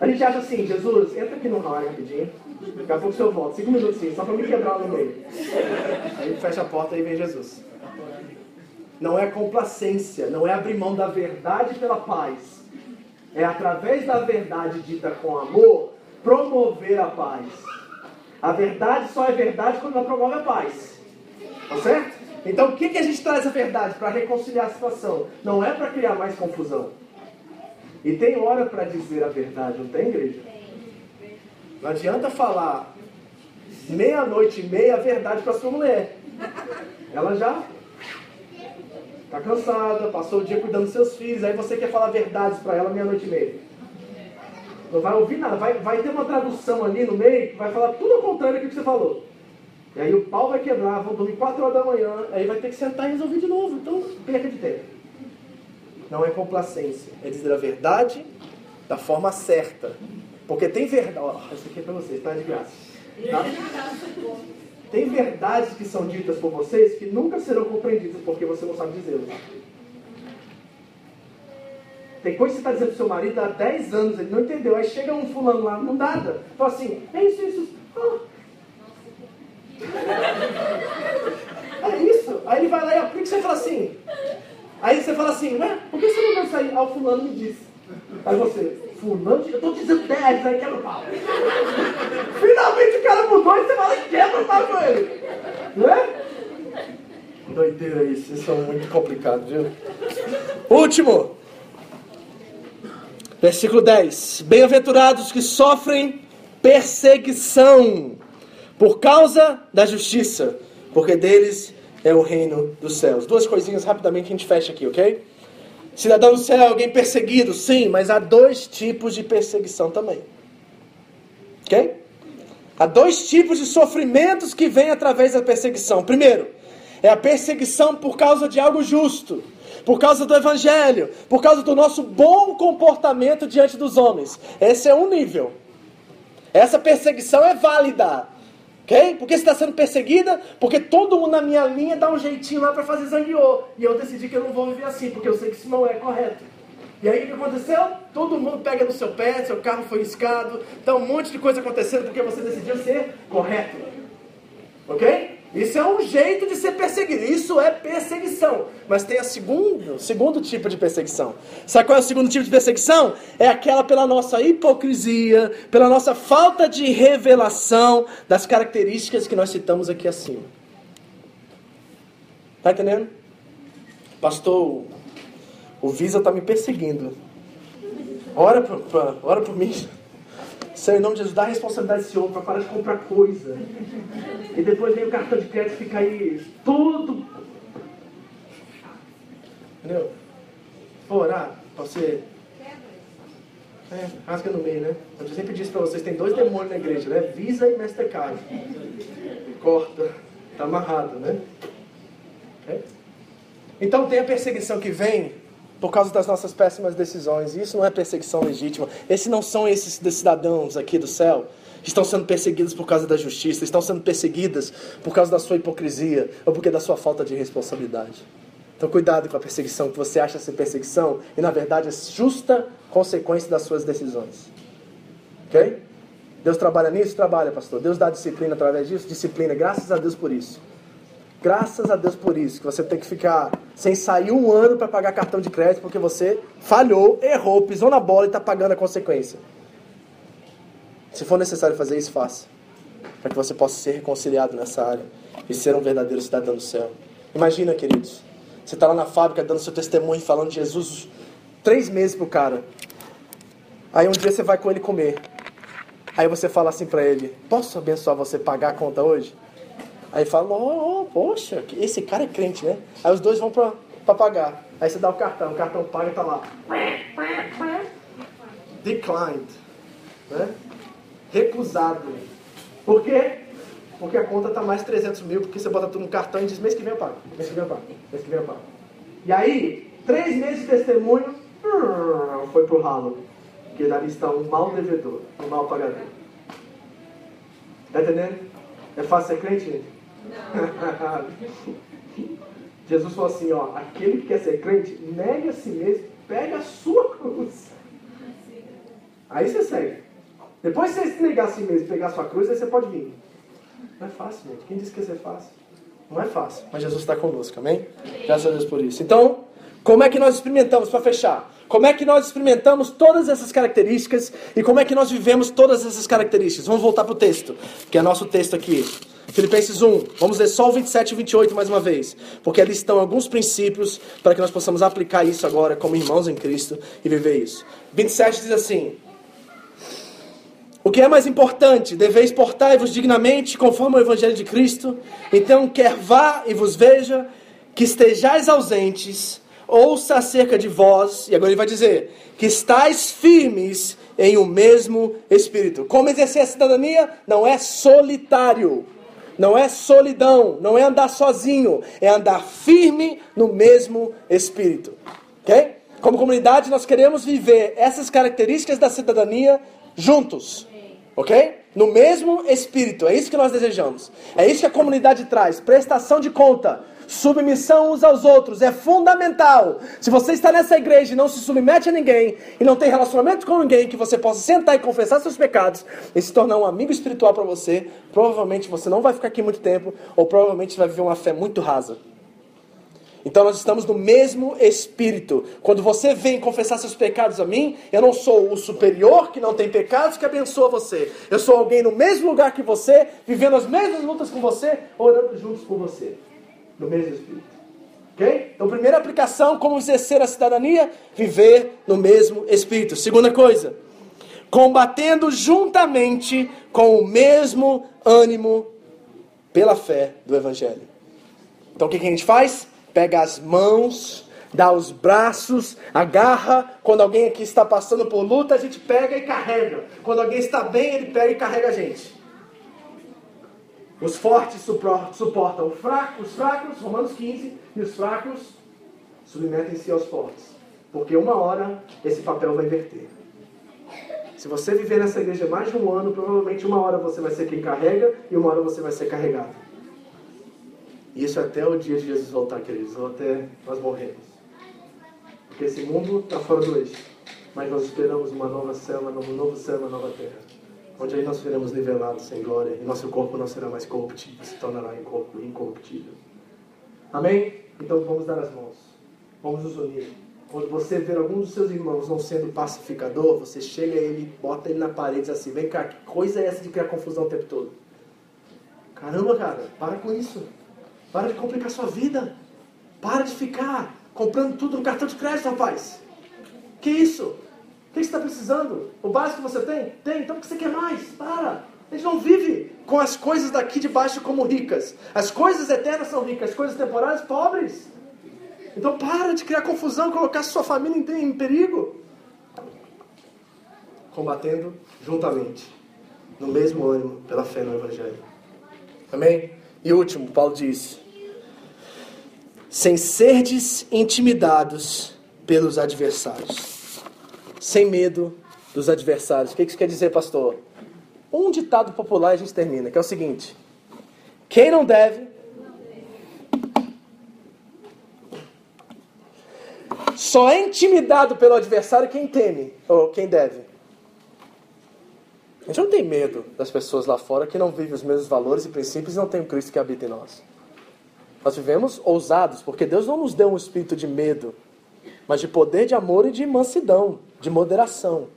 [0.00, 2.30] A gente acha assim, Jesus, entra aqui no raio rapidinho.
[2.76, 3.56] Daqui a pouco o senhor volta.
[3.56, 5.14] Cinco minutos sim, só para me quebrar no meio.
[6.18, 7.73] Aí fecha a porta e vem Jesus
[9.00, 12.62] não é complacência, não é abrir mão da verdade pela paz.
[13.34, 17.46] É através da verdade dita com amor, promover a paz.
[18.40, 21.00] A verdade só é verdade quando ela promove a paz.
[21.68, 22.24] Tá certo?
[22.46, 23.94] Então, o que, que a gente traz a verdade?
[23.94, 25.28] Para reconciliar a situação.
[25.42, 26.90] Não é para criar mais confusão.
[28.04, 30.40] E tem hora para dizer a verdade, não tem, igreja?
[31.80, 32.94] Não adianta falar
[33.88, 36.16] meia-noite e meia a verdade para sua mulher.
[37.14, 37.62] Ela já
[39.34, 42.76] Está cansada, passou o dia cuidando dos seus filhos, aí você quer falar verdades para
[42.76, 43.54] ela meia-noite e meia.
[44.92, 47.94] Não vai ouvir nada, vai, vai ter uma tradução ali no meio que vai falar
[47.94, 49.26] tudo ao contrário do que você falou.
[49.96, 52.68] E aí o pau vai quebrar, vão dormir 4 horas da manhã, aí vai ter
[52.68, 53.74] que sentar e resolver de novo.
[53.74, 54.84] Então, perca de tempo.
[56.08, 58.24] Não é complacência, é dizer a verdade
[58.88, 59.96] da forma certa.
[60.46, 61.18] Porque tem verdade.
[61.18, 62.70] Ó, isso aqui é para vocês, tá de graça.
[63.32, 63.44] Tá?
[64.90, 68.92] Tem verdades que são ditas por vocês que nunca serão compreendidas porque você não sabe
[68.92, 69.28] dizê-las.
[72.22, 74.74] Tem coisa que você está dizendo pro seu marido há 10 anos, ele não entendeu.
[74.74, 76.42] Aí chega um fulano lá, não nada.
[76.56, 77.68] Fala assim, é isso, isso.
[77.96, 78.18] Ah.
[81.82, 82.40] É isso.
[82.46, 83.98] Aí ele vai lá e aplica e você fala assim.
[84.80, 86.70] Aí você fala assim, ué, por que você não vai sair?
[86.74, 87.73] Ah, o fulano me disse.
[88.24, 91.02] Aí você, fulano, eu estou dizendo 10, aí quebra o pau.
[92.40, 95.20] Finalmente o cara mudou e você fala, quebra o pau com ele.
[95.76, 96.08] Não é?
[97.48, 99.66] Doideira isso, isso é muito complicado, viu?
[100.70, 101.36] Último.
[103.40, 106.22] Versículo 10: Bem-aventurados que sofrem
[106.62, 108.12] perseguição
[108.78, 110.58] por causa da justiça,
[110.94, 113.26] porque deles é o reino dos céus.
[113.26, 115.22] Duas coisinhas rapidamente a gente fecha aqui, ok?
[115.94, 120.20] Cidadão do céu, alguém perseguido, sim, mas há dois tipos de perseguição também.
[121.64, 122.02] Ok?
[122.78, 126.02] Há dois tipos de sofrimentos que vêm através da perseguição.
[126.02, 126.48] Primeiro,
[127.02, 129.42] é a perseguição por causa de algo justo
[129.84, 134.40] por causa do Evangelho, por causa do nosso bom comportamento diante dos homens.
[134.60, 135.52] Esse é um nível.
[136.52, 138.26] Essa perseguição é válida.
[138.84, 139.16] Ok?
[139.16, 140.40] Por que você está sendo perseguida?
[140.60, 143.62] Porque todo mundo na minha linha dá um jeitinho lá para fazer zangueô.
[143.78, 145.86] E eu decidi que eu não vou viver assim, porque eu sei que isso não
[145.86, 146.44] é correto.
[147.02, 147.80] E aí o que aconteceu?
[148.12, 151.60] Todo mundo pega no seu pé, seu carro foi escado, tá um monte de coisa
[151.60, 153.76] acontecendo porque você decidiu ser correto.
[154.86, 155.33] Ok?
[155.54, 157.22] Isso é um jeito de ser perseguido.
[157.22, 158.66] Isso é perseguição.
[158.88, 161.34] Mas tem a segundo, segundo tipo de perseguição.
[161.64, 163.14] Sabe qual é o segundo tipo de perseguição?
[163.38, 169.88] É aquela pela nossa hipocrisia, pela nossa falta de revelação das características que nós citamos
[169.88, 170.42] aqui acima.
[172.60, 173.08] Tá entendendo?
[174.20, 174.84] Pastor,
[175.80, 177.16] o Visa tá me perseguindo.
[178.34, 179.72] Ora por, ora por mim.
[180.84, 183.56] Senhor, em nome de Jesus, dá a responsabilidade desse homem para parar de comprar coisa.
[184.54, 187.24] E depois vem o cartão de crédito e fica aí tudo.
[189.82, 190.10] Entendeu?
[191.08, 192.20] Vou orar para você.
[193.90, 194.94] É, rasga no meio, né?
[195.18, 197.32] Eu sempre disse para vocês, tem dois demônios na igreja, né?
[197.34, 198.38] Visa e Mastercard.
[199.62, 200.10] Corta.
[200.58, 201.40] Tá amarrado, né?
[202.68, 202.78] É?
[203.80, 205.32] Então tem a perseguição que vem
[205.80, 207.54] por causa das nossas péssimas decisões.
[207.54, 208.88] Isso não é perseguição legítima.
[209.08, 211.46] Esses não são esses cidadãos aqui do céu
[211.84, 214.72] estão sendo perseguidos por causa da justiça, estão sendo perseguidas
[215.02, 218.24] por causa da sua hipocrisia ou porque da sua falta de responsabilidade.
[218.76, 222.66] Então cuidado com a perseguição que você acha ser perseguição e na verdade é justa
[222.90, 224.50] consequência das suas decisões.
[225.48, 225.82] Ok?
[226.42, 227.14] Deus trabalha nisso?
[227.14, 227.80] Trabalha, pastor.
[227.80, 229.06] Deus dá disciplina através disso?
[229.06, 229.54] Disciplina.
[229.54, 230.60] Graças a Deus por isso.
[231.44, 234.88] Graças a Deus por isso, que você tem que ficar sem sair um ano para
[234.88, 238.76] pagar cartão de crédito porque você falhou, errou, pisou na bola e está pagando a
[238.76, 239.38] consequência.
[241.12, 242.46] Se for necessário fazer isso, faça.
[243.20, 245.04] Para que você possa ser reconciliado nessa área
[245.46, 246.90] e ser um verdadeiro cidadão do céu.
[247.34, 248.22] Imagina, queridos,
[248.64, 251.10] você está lá na fábrica dando seu testemunho, falando de Jesus
[251.62, 252.64] três meses pro cara.
[253.92, 255.20] Aí um dia você vai com ele comer.
[256.16, 259.36] Aí você fala assim para ele: Posso abençoar você pagar a conta hoje?
[260.14, 262.78] Aí fala, oh, oh, poxa, esse cara é crente, né?
[263.02, 263.72] Aí os dois vão pra,
[264.06, 264.64] pra pagar.
[264.80, 266.40] Aí você dá o cartão, o cartão paga e tá lá.
[268.84, 269.48] Declined.
[270.30, 270.54] Né?
[271.32, 272.14] Recusado.
[272.86, 273.40] Por quê?
[273.98, 276.60] Porque a conta tá mais 300 mil, porque você bota tudo no cartão e diz,
[276.60, 278.60] mês que vem eu pago, mês que vem eu pago, mês que vem eu pago.
[279.26, 281.34] E aí, três meses de testemunho,
[282.52, 283.18] foi pro ralo.
[283.70, 285.96] Porque dali está um mau devedor, um mau pagador.
[287.92, 288.48] Tá entendendo?
[288.96, 289.93] É fácil ser crente, gente?
[292.88, 296.62] Jesus falou assim, ó, aquele que quer ser crente, negue a si mesmo, pega a
[296.62, 297.68] sua cruz.
[299.30, 300.04] Aí você segue.
[300.62, 303.12] Depois você se negar a si mesmo, pegar a sua cruz, aí você pode vir.
[303.98, 304.64] Não é fácil, gente.
[304.66, 305.50] Quem disse que ia ser fácil?
[306.10, 307.86] Não é fácil, mas Jesus está conosco, amém?
[308.26, 309.02] Graças a Deus por isso.
[309.02, 309.44] Então,
[309.82, 311.50] como é que nós experimentamos, para fechar?
[311.66, 315.84] Como é que nós experimentamos todas essas características e como é que nós vivemos todas
[315.84, 316.66] essas características?
[316.66, 317.56] Vamos voltar para o texto,
[317.90, 318.84] que é nosso texto aqui.
[319.34, 323.00] Filipenses 1, vamos ler só o 27 e 28 mais uma vez, porque ali estão
[323.00, 327.42] alguns princípios para que nós possamos aplicar isso agora como irmãos em Cristo e viver
[327.42, 327.66] isso.
[327.94, 328.94] 27 diz assim:
[330.84, 331.96] O que é mais importante?
[331.96, 334.98] Deveis portar-vos dignamente conforme o Evangelho de Cristo.
[335.32, 337.26] Então, quer vá e vos veja,
[337.74, 343.98] que estejais ausentes, ouça acerca de vós, e agora ele vai dizer, que estáis firmes
[344.16, 345.86] em o um mesmo Espírito.
[345.86, 347.10] Como exercer a cidadania?
[347.26, 348.93] Não é solitário.
[349.38, 354.94] Não é solidão, não é andar sozinho, é andar firme no mesmo espírito.
[355.42, 355.76] Ok?
[356.00, 359.60] Como comunidade, nós queremos viver essas características da cidadania
[359.96, 360.68] juntos.
[361.16, 361.60] Ok?
[361.74, 363.06] No mesmo espírito.
[363.06, 364.12] É isso que nós desejamos.
[364.36, 365.60] É isso que a comunidade traz.
[365.60, 366.84] Prestação de conta.
[367.14, 369.78] Submissão uns aos outros é fundamental.
[370.00, 373.46] Se você está nessa igreja e não se submete a ninguém e não tem relacionamento
[373.46, 376.90] com ninguém que você possa sentar e confessar seus pecados e se tornar um amigo
[376.90, 381.02] espiritual para você, provavelmente você não vai ficar aqui muito tempo ou provavelmente vai viver
[381.02, 381.98] uma fé muito rasa.
[383.24, 385.44] Então nós estamos no mesmo espírito.
[385.62, 389.54] Quando você vem confessar seus pecados a mim, eu não sou o superior que não
[389.54, 391.12] tem pecados que abençoa você.
[391.30, 395.38] Eu sou alguém no mesmo lugar que você, vivendo as mesmas lutas com você, orando
[395.38, 396.18] juntos com você.
[396.78, 397.54] No mesmo espírito.
[398.14, 398.52] Ok?
[398.54, 400.90] Então, primeira aplicação, como exercer a cidadania?
[401.16, 402.94] Viver no mesmo espírito.
[402.94, 403.74] Segunda coisa,
[404.50, 408.66] combatendo juntamente com o mesmo ânimo
[409.52, 410.82] pela fé do Evangelho.
[411.74, 412.68] Então, o que, que a gente faz?
[412.94, 416.78] pega as mãos, dá os braços, agarra.
[416.82, 419.84] Quando alguém aqui está passando por luta, a gente pega e carrega.
[420.04, 422.14] Quando alguém está bem, ele pega e carrega a gente.
[424.04, 428.50] Os fortes suportam os fracos, os fracos, Romanos 15, e os fracos
[429.24, 430.50] submetem-se aos fortes.
[430.92, 433.06] Porque uma hora esse papel vai inverter.
[434.36, 437.48] Se você viver nessa igreja mais de um ano, provavelmente uma hora você vai ser
[437.48, 439.54] quem carrega e uma hora você vai ser carregado.
[441.16, 444.22] Isso até o dia de Jesus voltar, queridos, ou até nós morremos.
[445.48, 447.02] Porque esse mundo está fora do eixo.
[447.54, 450.43] Mas nós esperamos uma nova céu, um novo céu, uma nova terra.
[450.98, 454.56] Onde aí nós seremos nivelados sem glória e nosso corpo não será mais corruptível, se
[454.56, 456.12] tornará incorruptível.
[457.12, 457.64] Amém?
[457.80, 458.76] Então vamos dar as mãos.
[459.42, 460.12] Vamos nos unir.
[460.50, 464.70] Quando você ver algum dos seus irmãos não sendo pacificador, você chega a ele, bota
[464.70, 467.24] ele na parede e diz assim: vem cá, que coisa é essa de criar confusão
[467.24, 467.72] o tempo todo?
[468.94, 470.42] Caramba, cara, para com isso.
[471.12, 472.36] Para de complicar sua vida.
[473.00, 476.00] Para de ficar comprando tudo no cartão de crédito, rapaz.
[476.80, 477.24] Que isso?
[477.24, 477.36] O
[477.92, 478.90] que você está precisando?
[479.02, 479.90] O básico que você tem?
[480.04, 481.00] Tem, então o que você quer mais?
[481.10, 481.64] Para.
[481.90, 484.94] A gente não vive com as coisas daqui de baixo como ricas.
[485.14, 487.88] As coisas eternas são ricas, as coisas temporárias pobres.
[488.76, 492.00] Então para de criar confusão, colocar sua família em perigo.
[494.12, 494.74] Combatendo
[495.04, 495.72] juntamente,
[496.38, 498.18] no mesmo ânimo, pela fé no Evangelho.
[499.12, 499.52] Amém?
[499.84, 500.98] E último, Paulo diz:
[502.68, 505.12] sem serdes intimidados
[505.46, 506.73] pelos adversários,
[507.64, 508.34] sem medo
[508.74, 509.52] dos adversários.
[509.52, 510.56] O que isso quer dizer, pastor?
[511.32, 513.56] Um ditado popular a gente termina, que é o seguinte:
[514.50, 515.26] quem não deve,
[520.14, 523.62] só é intimidado pelo adversário quem teme ou quem deve.
[525.62, 528.66] A gente não tem medo das pessoas lá fora que não vivem os mesmos valores
[528.66, 530.42] e princípios e não tem o Cristo que habita em nós.
[531.42, 534.54] Nós vivemos ousados, porque Deus não nos deu um espírito de medo,
[535.28, 538.28] mas de poder, de amor e de mansidão, de moderação.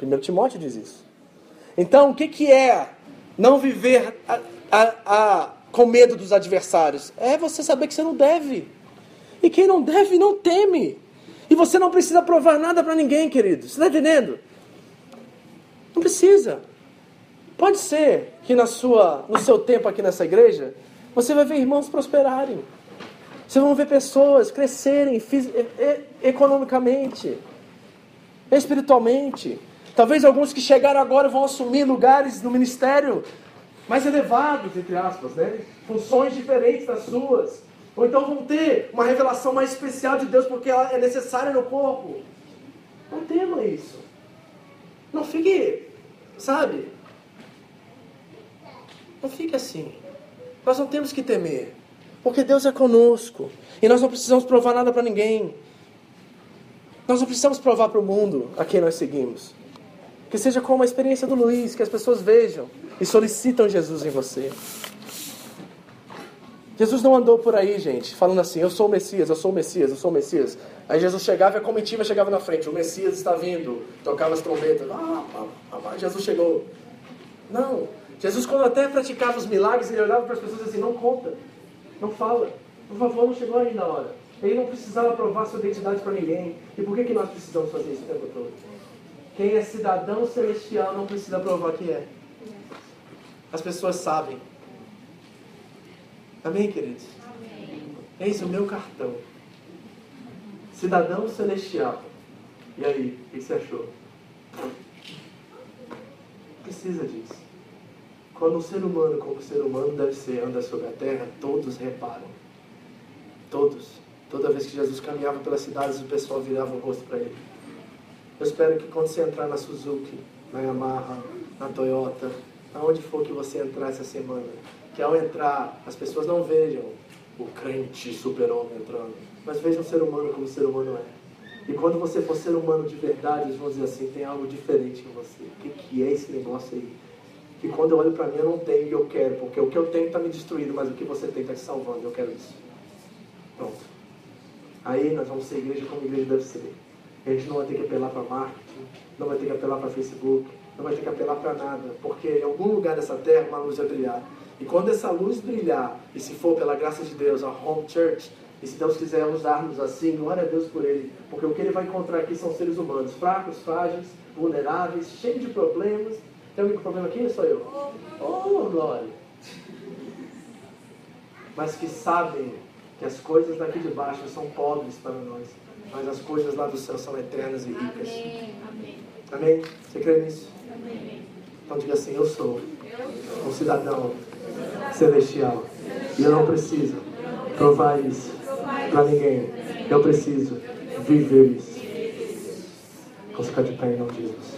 [0.00, 1.04] 1 Timóteo diz isso.
[1.76, 2.90] Então, o que, que é
[3.36, 4.40] não viver a,
[4.70, 7.12] a, a, com medo dos adversários?
[7.16, 8.68] É você saber que você não deve.
[9.42, 10.98] E quem não deve, não teme.
[11.48, 13.62] E você não precisa provar nada para ninguém, querido.
[13.62, 14.38] Você está entendendo?
[15.94, 16.60] Não precisa.
[17.56, 20.74] Pode ser que na sua, no seu tempo aqui nessa igreja,
[21.14, 22.60] você vai ver irmãos prosperarem.
[23.48, 25.20] Você vai ver pessoas crescerem
[26.22, 27.38] economicamente,
[28.50, 29.58] espiritualmente.
[29.94, 33.24] Talvez alguns que chegaram agora vão assumir lugares no ministério
[33.88, 35.60] mais elevados, entre aspas, né?
[35.86, 37.62] Funções diferentes das suas.
[37.96, 41.64] Ou então vão ter uma revelação mais especial de Deus porque ela é necessária no
[41.64, 42.20] corpo.
[43.10, 43.98] Não tema isso.
[45.12, 45.88] Não fique,
[46.36, 46.88] sabe?
[49.22, 49.92] Não fique assim.
[50.64, 51.74] Nós não temos que temer,
[52.22, 53.50] porque Deus é conosco
[53.80, 55.54] e nós não precisamos provar nada para ninguém.
[57.08, 59.54] Nós não precisamos provar para o mundo a quem nós seguimos.
[60.30, 62.66] Que seja como a experiência do Luiz, que as pessoas vejam
[63.00, 64.52] e solicitam Jesus em você.
[66.78, 69.54] Jesus não andou por aí, gente, falando assim: Eu sou o Messias, eu sou o
[69.54, 70.58] Messias, eu sou o Messias.
[70.86, 74.42] Aí Jesus chegava e a comitiva chegava na frente: O Messias está vindo, tocava as
[74.42, 74.88] trombetas.
[74.90, 76.66] Ah, ah, ah, Jesus chegou.
[77.50, 77.88] Não.
[78.20, 81.32] Jesus, quando até praticava os milagres, ele olhava para as pessoas assim: não conta,
[82.00, 82.50] não fala,
[82.88, 84.14] por favor, não chegou ainda a hora.
[84.42, 86.56] Ele não precisava provar sua identidade para ninguém.
[86.76, 88.52] E por que, que nós precisamos fazer isso o tempo todo?
[89.36, 92.06] Quem é cidadão celestial não precisa provar que é.
[93.52, 94.38] As pessoas sabem.
[96.44, 97.04] Amém, queridos?
[97.24, 97.96] Amém.
[98.20, 99.14] Eis o meu cartão.
[100.72, 102.02] Cidadão celestial.
[102.76, 103.88] E aí, o que você achou?
[106.62, 107.34] Precisa disso.
[108.34, 112.26] Quando um ser humano, como ser humano deve ser, anda sobre a terra, todos reparam.
[113.50, 113.98] Todos.
[114.30, 117.34] Toda vez que Jesus caminhava pelas cidades, o pessoal virava o rosto para ele.
[118.38, 120.18] Eu espero que quando você entrar na Suzuki,
[120.52, 121.18] na Yamaha,
[121.58, 122.30] na Toyota,
[122.74, 124.46] aonde for que você entrar essa semana,
[124.94, 126.84] que ao entrar as pessoas não vejam
[127.38, 129.14] o crente super-homem entrando,
[129.44, 131.18] mas vejam o ser humano como o ser humano é.
[131.70, 135.04] E quando você for ser humano de verdade, eles vão dizer assim, tem algo diferente
[135.06, 135.42] em você.
[135.42, 136.88] O que, que é esse negócio aí?
[137.60, 139.76] Que quando eu olho para mim eu não tenho e eu quero, porque o que
[139.76, 142.30] eu tenho está me destruindo, mas o que você tem está te salvando, eu quero
[142.30, 142.54] isso.
[143.56, 143.97] Pronto.
[144.88, 146.72] Aí nós vamos ser igreja como igreja deve ser.
[147.26, 148.86] A gente não vai ter que apelar para marketing,
[149.18, 150.48] não vai ter que apelar para Facebook,
[150.78, 153.76] não vai ter que apelar para nada, porque em algum lugar dessa terra uma luz
[153.76, 154.22] vai brilhar.
[154.58, 158.32] E quando essa luz brilhar, e se for pela graça de Deus, a home church,
[158.62, 161.70] e se Deus quiser usar-nos assim, glória a Deus por Ele, porque o que Ele
[161.70, 166.16] vai encontrar aqui são seres humanos, fracos, frágeis, vulneráveis, cheios de problemas.
[166.56, 167.28] Tem alguém com problema aqui?
[167.28, 167.60] Sou eu.
[168.18, 169.10] Oh, glória!
[171.54, 172.54] Mas que sabem
[172.98, 175.46] que as coisas daqui de baixo são pobres para nós,
[175.92, 178.08] mas as coisas lá do céu são eternas e ricas.
[178.08, 178.54] Amém?
[179.30, 179.62] Amém?
[179.88, 180.48] Você crê nisso?
[180.72, 181.22] Amém.
[181.64, 182.60] Então diga assim: Eu sou
[183.46, 184.14] um cidadão
[184.92, 185.64] celestial.
[186.18, 186.96] E eu não preciso
[187.56, 188.32] provar isso
[188.90, 189.48] para ninguém.
[189.88, 190.60] Eu preciso
[191.06, 191.78] viver isso.
[193.32, 194.57] Vamos ficar de pé em nome de Jesus.